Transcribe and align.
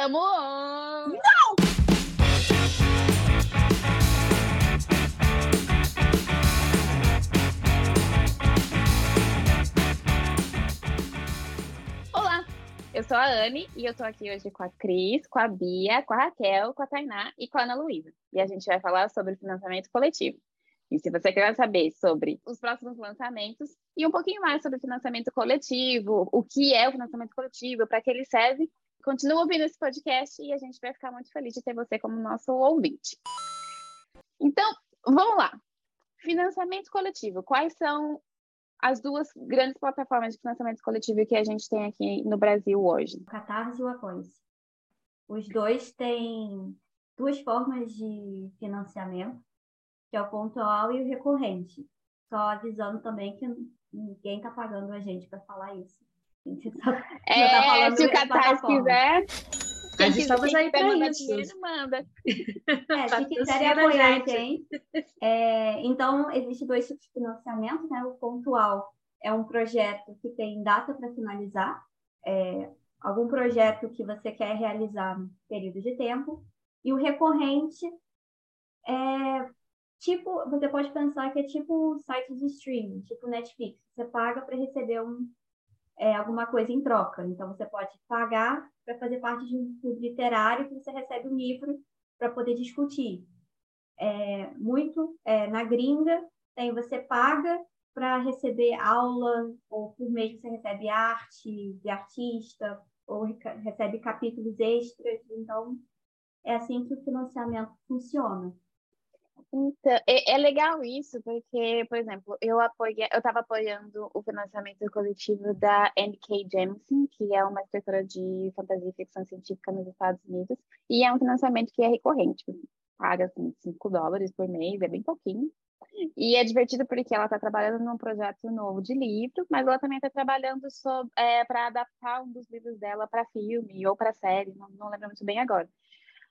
Tamo 0.00 0.16
on! 0.16 1.08
Não! 1.08 1.56
Olá, 12.14 12.46
eu 12.94 13.02
sou 13.04 13.14
a 13.14 13.26
Anne 13.44 13.68
e 13.76 13.84
eu 13.84 13.94
tô 13.94 14.02
aqui 14.02 14.30
hoje 14.30 14.50
com 14.50 14.62
a 14.62 14.70
Cris, 14.70 15.26
com 15.26 15.38
a 15.38 15.46
Bia, 15.46 16.02
com 16.02 16.14
a 16.14 16.16
Raquel, 16.16 16.72
com 16.72 16.82
a 16.82 16.86
Tainá 16.86 17.34
e 17.38 17.46
com 17.46 17.58
a 17.58 17.64
Ana 17.64 17.74
Luísa. 17.74 18.10
E 18.32 18.40
a 18.40 18.46
gente 18.46 18.64
vai 18.64 18.80
falar 18.80 19.10
sobre 19.10 19.36
financiamento 19.36 19.90
coletivo. 19.92 20.38
E 20.90 20.98
se 20.98 21.10
você 21.10 21.30
quer 21.30 21.54
saber 21.54 21.90
sobre 21.92 22.40
os 22.46 22.58
próximos 22.58 22.96
lançamentos 22.96 23.76
e 23.94 24.06
um 24.06 24.10
pouquinho 24.10 24.40
mais 24.40 24.62
sobre 24.62 24.80
financiamento 24.80 25.30
coletivo, 25.30 26.26
o 26.32 26.42
que 26.42 26.72
é 26.72 26.88
o 26.88 26.92
financiamento 26.92 27.34
coletivo, 27.34 27.86
para 27.86 28.00
que 28.00 28.10
ele 28.10 28.24
serve, 28.24 28.66
continue 29.02 29.34
ouvindo 29.34 29.64
esse 29.64 29.78
podcast 29.78 30.42
e 30.42 30.52
a 30.52 30.58
gente 30.58 30.78
vai 30.80 30.92
ficar 30.92 31.10
muito 31.10 31.30
feliz 31.30 31.54
de 31.54 31.62
ter 31.62 31.74
você 31.74 31.98
como 31.98 32.20
nosso 32.20 32.52
ouvinte. 32.52 33.18
Então, 34.40 34.72
vamos 35.04 35.36
lá. 35.36 35.58
Financiamento 36.18 36.90
coletivo. 36.90 37.42
Quais 37.42 37.74
são 37.76 38.20
as 38.78 39.00
duas 39.00 39.28
grandes 39.36 39.78
plataformas 39.78 40.34
de 40.34 40.40
financiamento 40.40 40.82
coletivo 40.82 41.26
que 41.26 41.36
a 41.36 41.44
gente 41.44 41.68
tem 41.68 41.86
aqui 41.86 42.22
no 42.24 42.38
Brasil 42.38 42.82
hoje? 42.82 43.16
O 43.18 43.24
Catarse 43.24 43.80
e 43.80 43.84
o 43.84 43.88
Apoia-se. 43.88 44.40
Os 45.28 45.48
dois 45.48 45.92
têm 45.92 46.76
duas 47.16 47.40
formas 47.40 47.92
de 47.92 48.50
financiamento 48.58 49.40
que 50.10 50.16
é 50.16 50.20
o 50.20 50.28
pontual 50.28 50.92
e 50.92 51.00
o 51.00 51.06
recorrente. 51.06 51.88
Só 52.28 52.36
avisando 52.36 53.00
também 53.00 53.36
que 53.36 53.46
ninguém 53.92 54.38
está 54.38 54.50
pagando 54.50 54.92
a 54.92 55.00
gente 55.00 55.28
para 55.28 55.40
falar 55.40 55.74
isso. 55.76 56.04
A 56.46 56.50
gente 56.50 56.70
só, 56.72 56.90
é, 57.26 57.48
tá 57.48 57.62
falando 57.62 57.96
se 57.96 58.06
o 58.06 58.12
Catarse 58.12 58.66
quiser. 58.66 59.26
Nós 59.98 60.16
estamos 60.16 60.54
aí 60.54 60.70
para 60.70 61.08
isso. 61.08 61.26
Dinheiro, 61.26 61.60
manda. 61.60 62.06
É, 62.26 63.08
se 63.08 63.26
quiserem 63.26 63.68
apoiar 63.68 64.22
a 64.22 64.26
gente. 64.26 64.66
É, 65.20 65.82
então, 65.82 66.30
existem 66.30 66.66
dois 66.66 66.86
tipos 66.86 67.04
de 67.04 67.12
financiamento, 67.12 67.88
né? 67.90 68.02
O 68.04 68.14
pontual 68.14 68.94
é 69.22 69.30
um 69.32 69.44
projeto 69.44 70.16
que 70.22 70.30
tem 70.30 70.62
data 70.62 70.94
para 70.94 71.12
finalizar, 71.12 71.84
é, 72.26 72.70
algum 73.00 73.28
projeto 73.28 73.90
que 73.90 74.02
você 74.02 74.32
quer 74.32 74.56
realizar 74.56 75.18
no 75.18 75.30
período 75.48 75.82
de 75.82 75.94
tempo. 75.96 76.42
E 76.82 76.92
o 76.92 76.96
recorrente 76.96 77.86
é 78.88 79.50
tipo, 79.98 80.48
você 80.48 80.66
pode 80.66 80.90
pensar 80.92 81.30
que 81.30 81.40
é 81.40 81.42
tipo 81.42 81.98
sites 81.98 82.38
de 82.38 82.46
streaming, 82.46 83.02
tipo 83.02 83.28
Netflix. 83.28 83.78
Você 83.94 84.04
paga 84.06 84.40
para 84.40 84.56
receber 84.56 85.02
um, 85.02 85.28
é, 85.98 86.14
alguma 86.14 86.46
coisa 86.46 86.72
em 86.72 86.82
troca. 86.82 87.26
Então, 87.26 87.48
você 87.48 87.66
pode 87.66 87.90
pagar 88.08 88.66
para 88.84 88.98
fazer 88.98 89.18
parte 89.18 89.46
de 89.46 89.56
um 89.56 89.78
clube 89.80 90.00
literário 90.00 90.68
que 90.68 90.74
você 90.74 90.90
recebe 90.90 91.28
um 91.28 91.36
livro 91.36 91.78
para 92.18 92.30
poder 92.30 92.54
discutir. 92.54 93.26
É, 93.98 94.50
muito 94.56 95.16
é, 95.24 95.46
na 95.46 95.62
gringa, 95.62 96.22
tem 96.54 96.72
você 96.72 96.98
paga 96.98 97.60
para 97.94 98.18
receber 98.18 98.74
aula, 98.74 99.52
ou 99.68 99.92
por 99.92 100.10
mês 100.10 100.40
você 100.40 100.48
recebe 100.48 100.88
arte 100.88 101.74
de 101.82 101.88
artista, 101.88 102.80
ou 103.06 103.24
recebe 103.62 103.98
capítulos 103.98 104.58
extras. 104.58 105.20
Então, 105.30 105.76
é 106.44 106.54
assim 106.54 106.84
que 106.86 106.94
o 106.94 107.04
financiamento 107.04 107.72
funciona. 107.86 108.54
Então, 109.52 109.98
é, 110.06 110.32
é, 110.32 110.38
legal 110.38 110.84
isso, 110.84 111.20
porque, 111.22 111.84
por 111.88 111.98
exemplo, 111.98 112.36
eu 112.40 112.60
apoiei, 112.60 113.08
eu 113.12 113.18
estava 113.18 113.40
apoiando 113.40 114.08
o 114.14 114.22
financiamento 114.22 114.88
coletivo 114.92 115.52
da 115.54 115.92
N.K. 115.96 116.46
Jemisin, 116.52 117.08
que 117.08 117.34
é 117.34 117.44
uma 117.44 117.60
escritora 117.62 118.04
de 118.04 118.52
fantasia 118.54 118.88
e 118.88 118.92
ficção 118.92 119.24
científica 119.24 119.72
nos 119.72 119.88
Estados 119.88 120.24
Unidos, 120.24 120.56
e 120.88 121.04
é 121.04 121.12
um 121.12 121.18
financiamento 121.18 121.72
que 121.72 121.82
é 121.82 121.88
recorrente, 121.88 122.44
tipo, 122.44 122.60
paga 122.96 123.24
assim, 123.24 123.52
5 123.58 123.90
dólares 123.90 124.30
por 124.32 124.46
mês, 124.48 124.80
é 124.82 124.88
bem 124.88 125.02
pouquinho. 125.02 125.50
E 126.16 126.36
é 126.36 126.44
divertido 126.44 126.86
porque 126.86 127.14
ela 127.14 127.24
está 127.24 127.38
trabalhando 127.38 127.82
num 127.84 127.96
projeto 127.96 128.50
novo 128.50 128.80
de 128.80 128.94
livro, 128.94 129.44
mas 129.50 129.66
ela 129.66 129.78
também 129.78 129.98
está 129.98 130.08
trabalhando 130.08 130.66
é, 131.16 131.44
para 131.44 131.66
adaptar 131.66 132.22
um 132.22 132.30
dos 132.30 132.48
livros 132.48 132.78
dela 132.78 133.08
para 133.08 133.26
filme 133.26 133.86
ou 133.86 133.96
para 133.96 134.12
série, 134.12 134.54
não, 134.54 134.68
não 134.70 134.90
lembro 134.90 135.08
muito 135.08 135.24
bem 135.24 135.40
agora. 135.40 135.68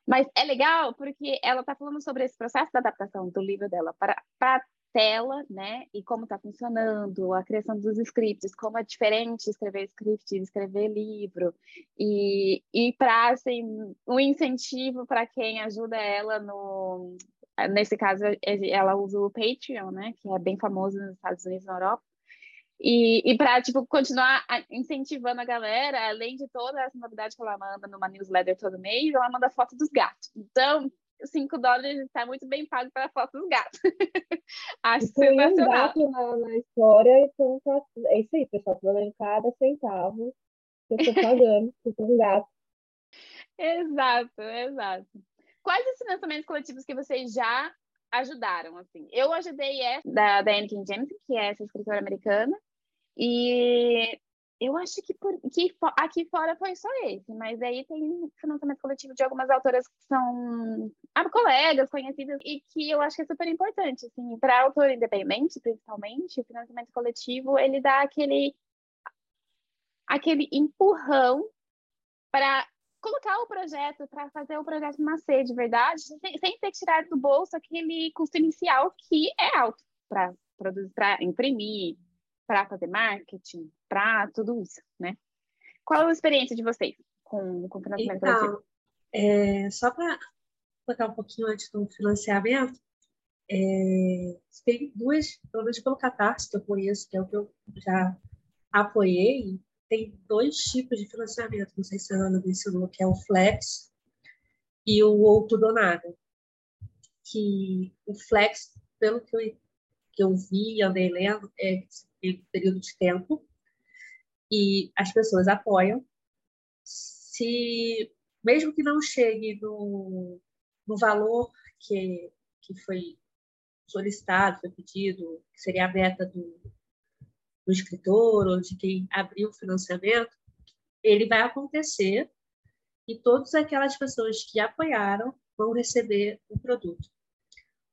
Mas 0.07 0.27
é 0.35 0.43
legal 0.43 0.93
porque 0.93 1.39
ela 1.43 1.61
está 1.61 1.75
falando 1.75 2.01
sobre 2.01 2.23
esse 2.23 2.37
processo 2.37 2.71
da 2.73 2.79
adaptação 2.79 3.29
do 3.29 3.41
livro 3.41 3.69
dela 3.69 3.93
para 3.99 4.15
a 4.41 4.61
tela, 4.91 5.43
né? 5.49 5.85
E 5.93 6.03
como 6.03 6.23
está 6.23 6.39
funcionando, 6.39 7.33
a 7.33 7.43
criação 7.43 7.79
dos 7.79 7.97
scripts, 7.99 8.55
como 8.55 8.77
é 8.77 8.83
diferente 8.83 9.49
escrever 9.49 9.85
script 9.85 10.35
e 10.35 10.41
escrever 10.41 10.87
livro. 10.87 11.53
E, 11.97 12.63
e 12.73 12.93
para, 12.93 13.29
assim, 13.29 13.63
um 14.07 14.19
incentivo 14.19 15.05
para 15.05 15.27
quem 15.27 15.61
ajuda 15.61 15.97
ela 15.97 16.39
no... 16.39 17.15
Nesse 17.71 17.97
caso, 17.97 18.23
ela 18.41 18.95
usa 18.95 19.19
o 19.19 19.29
Patreon, 19.29 19.91
né? 19.91 20.13
Que 20.17 20.29
é 20.29 20.39
bem 20.39 20.57
famoso 20.57 20.97
nos 20.97 21.15
Estados 21.15 21.45
Unidos 21.45 21.65
e 21.65 21.67
na 21.67 21.73
Europa. 21.73 22.03
E, 22.81 23.29
e 23.29 23.37
para 23.37 23.61
tipo, 23.61 23.85
continuar 23.85 24.45
incentivando 24.69 25.41
a 25.41 25.45
galera, 25.45 26.09
além 26.09 26.35
de 26.37 26.47
toda 26.47 26.81
essa 26.81 26.97
novidade 26.97 27.35
que 27.35 27.41
ela 27.41 27.57
manda 27.57 27.87
numa 27.87 28.07
newsletter 28.07 28.57
todo 28.57 28.79
mês, 28.79 29.13
ela 29.13 29.29
manda 29.29 29.49
foto 29.49 29.75
dos 29.75 29.89
gatos. 29.89 30.31
Então, 30.35 30.89
5 31.25 31.57
dólares 31.57 31.99
está 32.05 32.25
muito 32.25 32.47
bem 32.47 32.65
pago 32.65 32.89
para 32.91 33.05
a 33.05 33.09
foto 33.09 33.33
dos 33.33 33.49
gatos. 33.49 33.79
Acho 34.83 35.05
e 35.05 35.09
sensacional. 35.09 35.67
um 35.67 35.71
gato 35.71 36.09
na, 36.09 36.37
na 36.37 36.57
história, 36.57 37.19
então 37.25 37.61
tá, 37.65 37.81
é 38.07 38.19
isso 38.21 38.35
aí, 38.35 38.47
pessoal. 38.47 38.79
Tô 38.79 38.97
em 38.97 39.13
cada 39.17 39.51
centavo 39.57 40.33
que 40.87 40.93
eu 40.93 40.97
estou 40.97 41.13
pagando 41.15 41.73
por 41.83 41.93
um 41.99 42.17
gato. 42.17 42.47
Exato, 43.57 44.41
exato. 44.41 45.07
Quais 45.61 45.85
os 45.85 45.97
financiamentos 45.97 46.45
coletivos 46.45 46.85
que 46.85 46.95
vocês 46.95 47.33
já 47.33 47.73
ajudaram, 48.11 48.77
assim? 48.77 49.07
Eu 49.11 49.33
ajudei 49.33 49.81
essa 49.81 50.09
da, 50.09 50.41
da 50.41 50.51
Anakin 50.51 50.85
Jameson, 50.87 51.15
que 51.27 51.35
é 51.35 51.49
essa 51.49 51.63
escritora 51.63 51.99
americana, 51.99 52.57
e 53.19 54.17
eu 54.61 54.77
acho 54.77 55.01
que, 55.03 55.13
por, 55.13 55.39
que 55.53 55.75
aqui 55.97 56.25
fora 56.25 56.55
foi 56.55 56.75
só 56.75 56.89
esse, 57.05 57.33
mas 57.33 57.61
aí 57.61 57.85
tem 57.85 58.29
financiamento 58.39 58.79
coletivo 58.81 59.13
de 59.13 59.23
algumas 59.23 59.49
autoras 59.49 59.87
que 59.87 60.03
são 60.05 60.91
ah, 61.15 61.29
colegas, 61.29 61.89
conhecidas, 61.89 62.39
e 62.43 62.61
que 62.61 62.89
eu 62.89 63.01
acho 63.01 63.17
que 63.17 63.21
é 63.21 63.25
super 63.25 63.47
importante, 63.47 64.05
assim, 64.05 64.37
para 64.39 64.63
autor 64.63 64.89
independente, 64.89 65.59
principalmente, 65.61 66.41
o 66.41 66.43
financiamento 66.45 66.91
coletivo, 66.93 67.59
ele 67.59 67.81
dá 67.81 68.01
aquele 68.01 68.55
aquele 70.07 70.49
empurrão 70.51 71.47
para 72.31 72.67
colocar 73.01 73.37
o 73.39 73.47
projeto, 73.47 74.07
para 74.07 74.29
fazer 74.31 74.57
o 74.57 74.63
projeto 74.63 75.01
nascer 75.01 75.43
de 75.43 75.53
verdade, 75.53 76.01
sem, 76.01 76.37
sem 76.37 76.57
ter 76.59 76.71
que 76.71 76.79
tirar 76.79 77.05
do 77.05 77.17
bolso 77.17 77.55
aquele 77.55 78.11
custo 78.13 78.37
inicial 78.37 78.93
que 79.07 79.29
é 79.39 79.57
alto 79.57 79.83
para 80.09 80.33
produzir, 80.57 80.91
para 80.93 81.17
imprimir, 81.21 81.95
para 82.49 82.67
fazer 82.67 82.87
marketing, 82.87 83.71
para 83.87 84.27
tudo 84.31 84.59
isso, 84.59 84.81
né? 84.99 85.15
Qual 85.85 86.07
a 86.07 86.11
experiência 86.11 86.55
de 86.55 86.63
vocês 86.63 86.95
com, 87.23 87.69
com 87.69 87.79
financiamento 87.79 88.17
então, 88.17 88.39
coletivo? 88.39 88.65
É, 89.13 89.69
só 89.69 89.91
para 89.91 90.17
colocar 90.83 91.07
um 91.09 91.13
pouquinho 91.13 91.47
antes 91.47 91.69
do 91.69 91.87
financiamento, 91.91 92.73
é, 93.51 94.39
tem 94.65 94.91
duas, 94.95 95.39
pelo 95.51 95.63
menos 95.63 95.79
pelo 95.79 95.95
Catarse, 95.95 96.49
que 96.49 96.57
eu 96.57 96.61
conheço, 96.61 97.07
que 97.07 97.17
é 97.17 97.21
o 97.21 97.27
que 97.27 97.35
eu 97.35 97.53
já 97.77 98.17
apoiei, 98.71 99.59
tem 99.87 100.19
dois 100.27 100.55
tipos 100.55 100.99
de 100.99 101.07
financiamento, 101.07 101.71
não 101.77 101.83
sei 101.83 101.99
se 101.99 102.11
a 102.15 102.17
Ana 102.17 102.41
mencionou, 102.43 102.87
que 102.87 103.03
é 103.03 103.05
o 103.05 103.13
Flex 103.13 103.91
e 104.87 105.03
o 105.03 105.19
Outro 105.19 105.55
Donado. 105.55 106.17
Que 107.31 107.93
o 108.07 108.15
Flex, 108.15 108.73
pelo 108.99 109.21
que 109.21 109.35
eu, 109.35 109.55
que 110.19 110.23
eu 110.23 110.35
vi, 110.35 110.81
andei 110.81 111.09
lendo, 111.09 111.49
é 111.57 111.81
em 112.21 112.45
período 112.51 112.81
de 112.81 112.93
tempo 112.97 113.41
e 114.51 114.91
as 114.93 115.13
pessoas 115.13 115.47
apoiam. 115.47 116.05
Se 116.83 118.11
mesmo 118.43 118.73
que 118.73 118.83
não 118.83 119.01
chegue 119.01 119.57
no, 119.61 120.41
no 120.85 120.97
valor 120.97 121.49
que, 121.79 122.33
que 122.61 122.75
foi 122.81 123.17
solicitado, 123.87 124.59
foi 124.59 124.69
pedido, 124.71 125.41
que 125.53 125.61
seria 125.61 125.85
a 125.85 125.93
meta 125.93 126.25
do, 126.25 126.59
do 127.65 127.71
escritor 127.71 128.45
ou 128.45 128.59
de 128.59 128.75
quem 128.75 129.07
abriu 129.11 129.47
o 129.47 129.53
financiamento, 129.53 130.35
ele 131.01 131.27
vai 131.27 131.43
acontecer 131.43 132.29
e 133.07 133.17
todas 133.17 133.53
aquelas 133.53 133.97
pessoas 133.97 134.43
que 134.43 134.59
apoiaram 134.59 135.33
vão 135.57 135.71
receber 135.71 136.41
o 136.49 136.59
produto. 136.59 137.09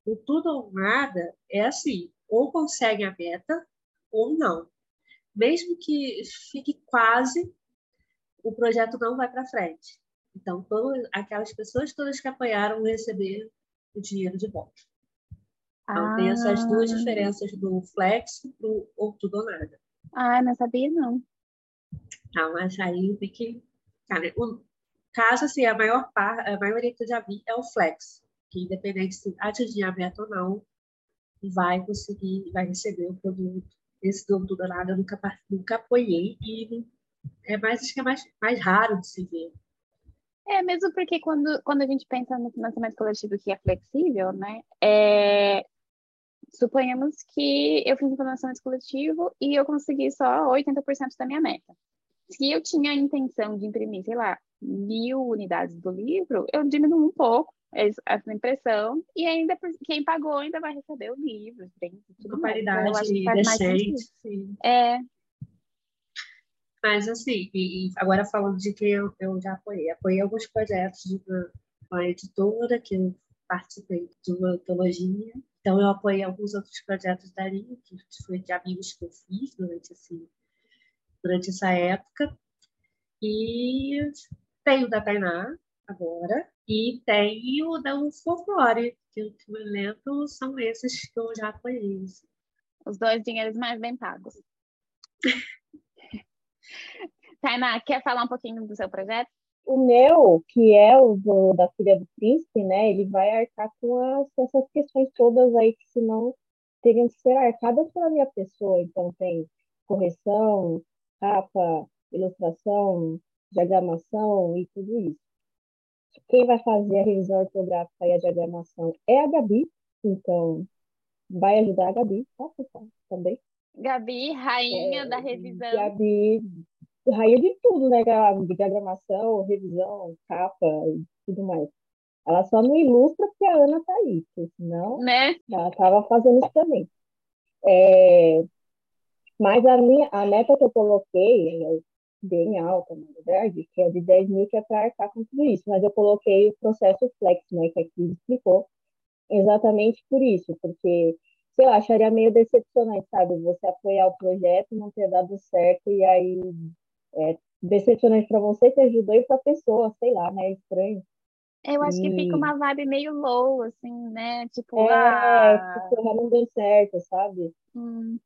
O 0.04 0.16
tudo 0.16 0.48
ou 0.48 0.72
nada 0.72 1.36
é 1.48 1.64
assim, 1.64 2.12
ou 2.28 2.50
consegue 2.50 3.04
a 3.04 3.14
meta 3.18 3.66
ou 4.10 4.36
não. 4.36 4.68
Mesmo 5.34 5.76
que 5.78 6.22
fique 6.50 6.80
quase, 6.86 7.52
o 8.42 8.52
projeto 8.52 8.98
não 8.98 9.16
vai 9.16 9.30
para 9.30 9.46
frente. 9.46 10.00
Então, 10.34 10.62
todas, 10.62 11.08
aquelas 11.12 11.52
pessoas 11.54 11.92
todas 11.92 12.20
que 12.20 12.28
apoiaram 12.28 12.76
vão 12.76 12.86
receber 12.86 13.50
o 13.94 14.00
dinheiro 14.00 14.36
de 14.36 14.48
volta. 14.48 14.80
Então, 15.82 16.06
ah. 16.06 16.16
tem 16.16 16.30
essas 16.30 16.66
duas 16.66 16.90
diferenças 16.90 17.52
do 17.52 17.80
flex 17.94 18.42
pro 18.58 18.90
ou 18.96 19.12
tudo 19.14 19.38
ou 19.38 19.44
nada. 19.44 19.80
Ah, 20.12 20.42
não 20.42 20.54
sabia, 20.54 20.90
não. 20.90 21.22
Tá, 22.32 22.50
mas 22.52 22.78
aí 22.80 23.16
tem 23.18 23.30
que... 23.30 23.62
Cara, 24.08 24.32
o, 24.36 24.60
caso, 25.12 25.46
assim, 25.46 25.64
a 25.64 25.76
maior 25.76 26.10
a 26.14 26.58
maioria 26.58 26.94
que 26.94 27.02
eu 27.02 27.08
já 27.08 27.20
vi 27.20 27.42
é 27.46 27.54
o 27.54 27.62
flex, 27.62 28.22
que 28.50 28.60
independente 28.60 29.14
se 29.14 29.34
atingir 29.38 29.82
a 29.82 29.92
meta 29.92 30.22
ou 30.22 30.28
não, 30.28 30.62
vai 31.50 31.84
conseguir, 31.84 32.50
vai 32.52 32.66
receber 32.66 33.08
o 33.08 33.14
produto. 33.14 33.66
Esse 34.02 34.26
do 34.26 34.56
nada 34.68 34.92
eu 34.92 34.96
nunca, 34.96 35.18
nunca 35.50 35.76
apoiei 35.76 36.36
e 36.40 36.84
é 37.44 37.56
mais, 37.56 37.82
acho 37.82 37.94
que 37.94 38.00
é 38.00 38.02
mais, 38.02 38.22
mais 38.40 38.60
raro 38.60 39.00
de 39.00 39.06
se 39.06 39.24
ver. 39.24 39.52
É, 40.48 40.62
mesmo 40.62 40.92
porque 40.92 41.18
quando, 41.20 41.60
quando 41.64 41.82
a 41.82 41.86
gente 41.86 42.06
pensa 42.08 42.38
no 42.38 42.52
financiamento 42.52 42.94
coletivo 42.94 43.36
que 43.38 43.50
é 43.50 43.58
flexível, 43.58 44.32
né, 44.32 44.60
é, 44.82 45.64
suponhamos 46.54 47.16
que 47.34 47.82
eu 47.84 47.96
fiz 47.96 48.12
um 48.12 48.16
financiamento 48.16 48.62
coletivo 48.62 49.34
e 49.40 49.58
eu 49.58 49.64
consegui 49.64 50.10
só 50.10 50.48
80% 50.50 50.82
da 51.18 51.26
minha 51.26 51.40
meta. 51.40 51.74
Se 52.30 52.50
eu 52.50 52.62
tinha 52.62 52.90
a 52.90 52.94
intenção 52.94 53.56
de 53.56 53.66
imprimir, 53.66 54.04
sei 54.04 54.14
lá, 54.14 54.38
mil 54.60 55.20
unidades 55.28 55.78
do 55.80 55.90
livro, 55.90 56.44
eu 56.52 56.64
diminuo 56.68 57.06
um 57.06 57.12
pouco 57.12 57.52
essa 58.06 58.32
impressão 58.32 59.04
e 59.14 59.26
ainda 59.26 59.56
quem 59.84 60.02
pagou 60.02 60.38
ainda 60.38 60.60
vai 60.60 60.74
receber 60.74 61.10
o 61.10 61.16
livro, 61.16 61.70
tem 61.78 62.02
tudo 62.22 62.40
qualidade 62.40 63.24
decente. 63.34 64.10
É. 64.64 64.98
Mas 66.82 67.08
assim, 67.08 67.50
e, 67.52 67.90
agora 67.96 68.24
falando 68.24 68.56
de 68.58 68.72
que 68.72 68.84
eu, 68.84 69.12
eu 69.20 69.40
já 69.40 69.54
apoiei, 69.54 69.90
apoiei 69.90 70.20
alguns 70.20 70.46
projetos 70.46 71.02
de 71.02 71.20
uma, 71.26 71.52
uma 71.90 72.04
editora 72.04 72.80
que 72.80 72.94
eu 72.94 73.14
participei 73.48 74.08
de 74.22 74.32
uma 74.32 74.52
antologia. 74.52 75.32
Então 75.60 75.80
eu 75.80 75.88
apoiei 75.88 76.22
alguns 76.22 76.54
outros 76.54 76.80
projetos 76.82 77.30
dali, 77.32 77.64
que 77.84 77.96
foi 78.24 78.38
de 78.38 78.52
amigos 78.52 78.92
que 78.92 79.04
eu 79.04 79.10
fiz 79.10 79.54
durante 79.56 79.92
esse 79.92 80.28
durante 81.22 81.50
essa 81.50 81.70
época. 81.72 82.36
E 83.20 84.00
tenho 84.64 84.88
da 84.88 85.00
Tainá 85.00 85.56
agora, 85.86 86.48
e 86.68 87.00
tenho 87.04 87.70
o 87.70 87.78
da 87.78 87.94
Folclore, 88.24 88.96
que 89.12 89.20
eu 89.20 89.32
me 89.48 89.64
lembro 89.64 90.26
são 90.26 90.58
esses 90.58 91.08
que 91.10 91.18
eu 91.18 91.32
já 91.36 91.52
conheço. 91.52 92.26
Os 92.84 92.98
dois 92.98 93.22
dinheiros 93.22 93.56
mais 93.56 93.80
bem 93.80 93.96
pagos. 93.96 94.34
Tainá, 97.40 97.80
quer 97.80 98.02
falar 98.02 98.24
um 98.24 98.28
pouquinho 98.28 98.66
do 98.66 98.74
seu 98.74 98.88
projeto? 98.88 99.28
O 99.64 99.84
meu, 99.84 100.44
que 100.48 100.74
é 100.74 100.96
o 100.96 101.16
do, 101.16 101.52
da 101.54 101.68
filha 101.70 101.98
do 101.98 102.06
príncipe, 102.16 102.62
né, 102.62 102.90
ele 102.90 103.06
vai 103.06 103.30
arcar 103.30 103.68
com 103.80 103.98
as, 103.98 104.28
essas 104.38 104.70
questões 104.70 105.08
todas 105.14 105.54
aí 105.56 105.72
que 105.74 105.88
senão 105.88 106.34
teriam 106.82 107.08
que 107.08 107.14
ser 107.14 107.36
arcadas 107.36 107.90
pela 107.90 108.10
minha 108.10 108.26
pessoa. 108.26 108.80
Então 108.80 109.12
tem 109.18 109.44
correção, 109.86 110.82
capa, 111.20 111.86
ilustração, 112.12 113.20
diagramação 113.50 114.56
e 114.56 114.66
tudo 114.72 115.00
isso. 115.00 115.25
Quem 116.28 116.46
vai 116.46 116.58
fazer 116.58 116.98
a 116.98 117.04
revisão 117.04 117.40
ortográfica 117.40 118.06
e 118.06 118.12
a 118.12 118.18
diagramação 118.18 118.94
é 119.06 119.20
a 119.20 119.26
Gabi, 119.28 119.68
então 120.04 120.66
vai 121.28 121.58
ajudar 121.60 121.88
a 121.88 121.92
Gabi, 121.92 122.26
tá, 122.36 122.48
pessoal? 122.56 122.86
Também. 123.08 123.38
Gabi, 123.74 124.32
rainha 124.32 125.02
é, 125.02 125.06
da 125.06 125.18
revisão. 125.18 125.72
Gabi, 125.72 126.42
rainha 127.08 127.40
de 127.40 127.56
tudo, 127.62 127.88
né? 127.88 128.02
De 128.02 128.54
diagramação, 128.54 129.44
revisão, 129.44 130.14
capa 130.28 130.66
e 130.88 131.04
tudo 131.26 131.42
mais. 131.44 131.68
Ela 132.26 132.44
só 132.44 132.60
não 132.62 132.74
ilustra 132.74 133.26
porque 133.26 133.46
a 133.46 133.56
Ana 133.56 133.80
tá 133.84 133.92
aí, 134.04 134.24
senão 134.56 134.98
né? 134.98 135.36
ela 135.50 135.70
tava 135.70 136.02
fazendo 136.08 136.38
isso 136.38 136.50
também. 136.52 136.88
É, 137.64 138.44
mas 139.38 139.64
a 139.64 139.76
minha, 139.76 140.08
a 140.10 140.26
meta 140.26 140.56
que 140.56 140.64
eu 140.64 140.70
coloquei, 140.70 141.64
é 141.64 141.78
bem 142.22 142.58
alta, 142.58 142.94
na 142.94 143.06
verdade, 143.12 143.68
que 143.72 143.82
é 143.82 143.90
de 143.90 144.00
10 144.00 144.28
mil, 144.28 144.46
que 144.48 144.56
é 144.56 144.62
para 144.62 144.84
arcar 144.84 145.12
com 145.12 145.24
tudo 145.24 145.44
isso. 145.44 145.64
Mas 145.66 145.82
eu 145.82 145.90
coloquei 145.90 146.48
o 146.48 146.56
processo 146.60 147.10
flex, 147.18 147.42
né, 147.52 147.68
que 147.70 147.80
aqui 147.80 148.12
explicou, 148.12 148.66
exatamente 149.30 150.04
por 150.08 150.22
isso, 150.22 150.56
porque, 150.60 151.16
sei 151.56 151.66
lá, 151.66 151.76
acharia 151.76 152.10
meio 152.10 152.32
decepcionante, 152.32 153.06
sabe? 153.10 153.36
Você 153.40 153.66
apoiar 153.66 154.08
o 154.08 154.16
projeto, 154.16 154.68
não 154.72 154.90
ter 154.90 155.08
dado 155.08 155.38
certo, 155.38 155.90
e 155.90 156.04
aí 156.04 156.40
é 157.14 157.38
decepcionante 157.62 158.28
para 158.28 158.40
você 158.40 158.70
que 158.70 158.80
ajudou 158.80 159.14
e 159.14 159.24
para 159.24 159.36
a 159.36 159.40
pessoa, 159.40 159.94
sei 159.98 160.12
lá, 160.12 160.30
né? 160.30 160.46
É 160.46 160.52
estranho. 160.52 161.02
Eu 161.64 161.82
acho 161.82 162.00
que 162.00 162.10
fica 162.12 162.36
uma 162.36 162.56
vibe 162.56 162.86
meio 162.86 163.12
low, 163.12 163.62
assim, 163.62 164.08
né? 164.10 164.48
Tipo, 164.50 164.88
é, 164.88 164.94
ah... 164.94 165.88
tipo, 165.88 166.14
não 166.14 166.28
deu 166.28 166.46
certo, 166.54 167.00
sabe? 167.00 167.52
Hum. 167.74 168.18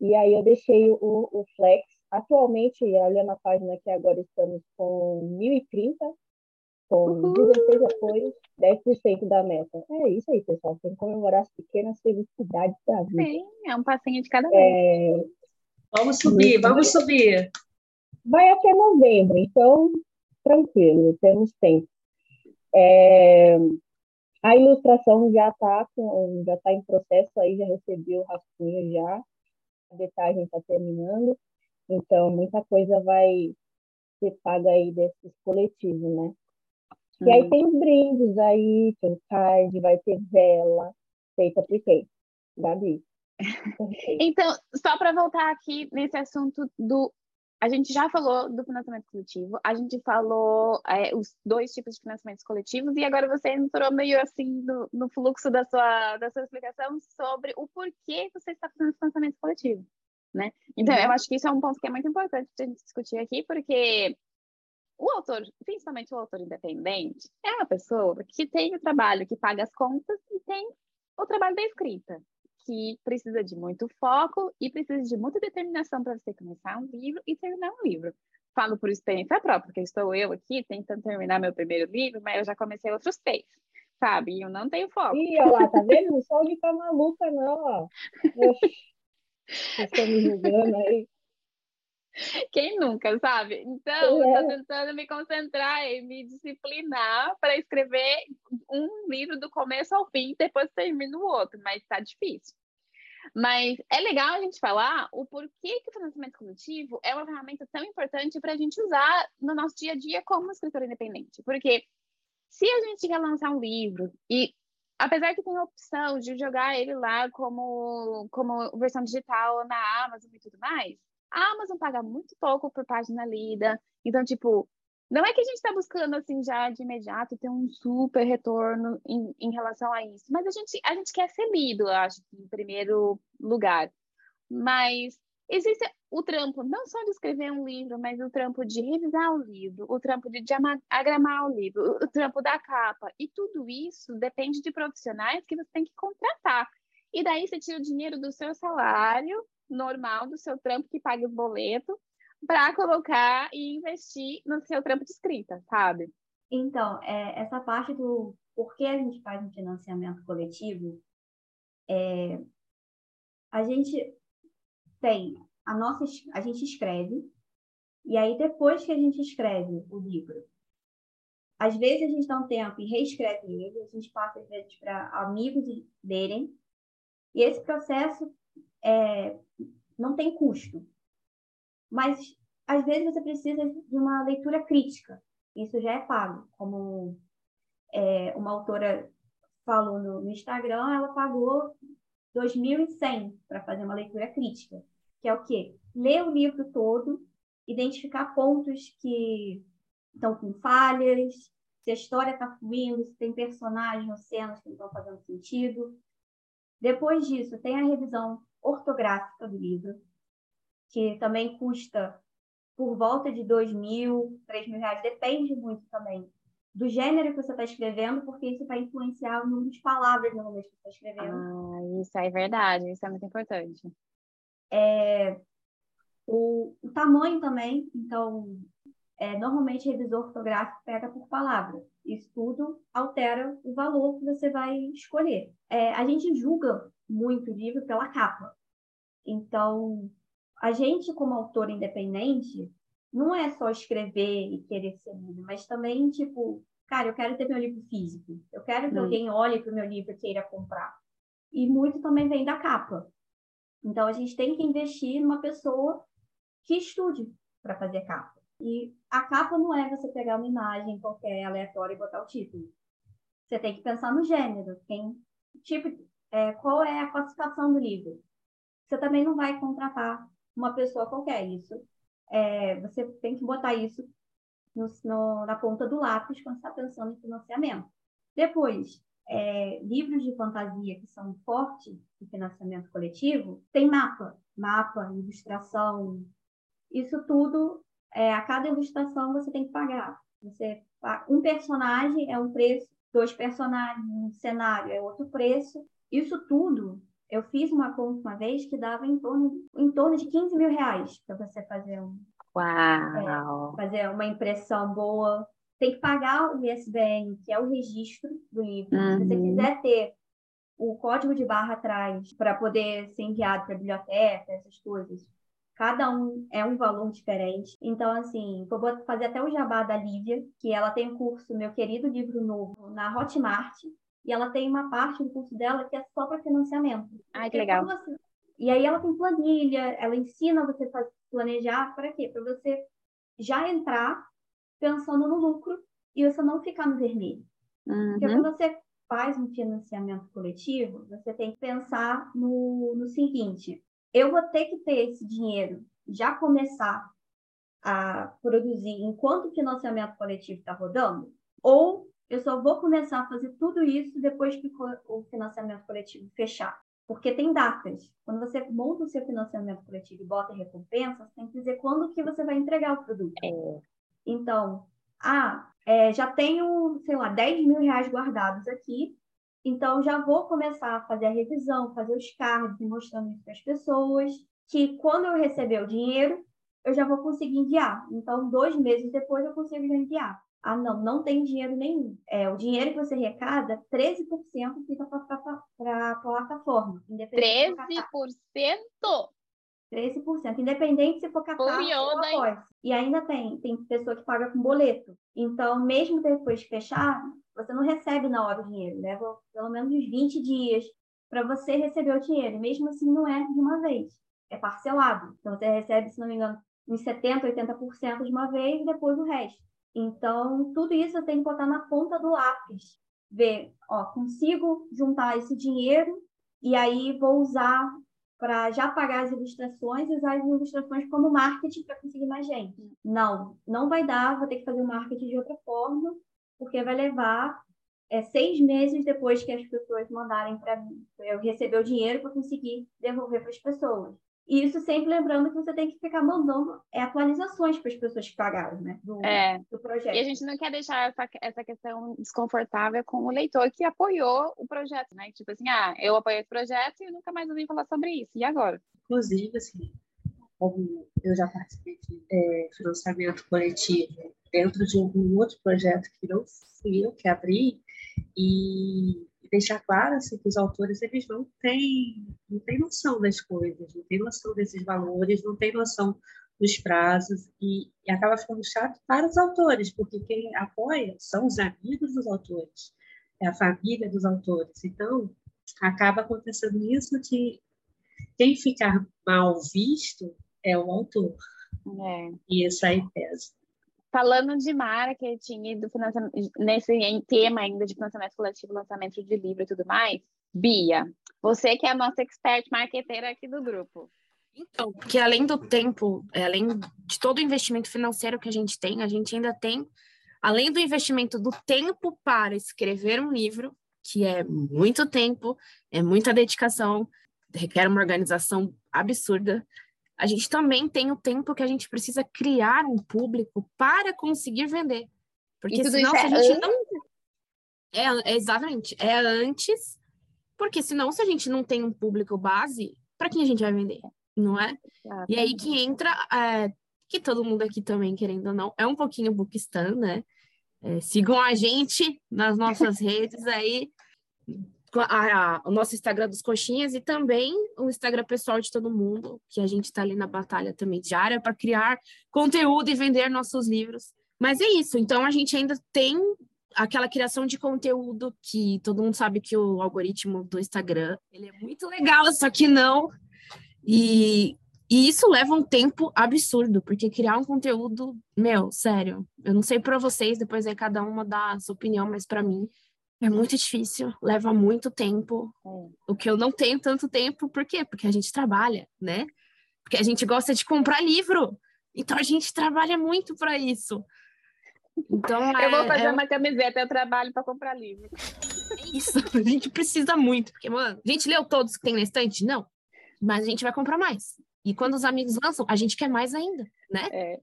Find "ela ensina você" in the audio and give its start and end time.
330.00-330.90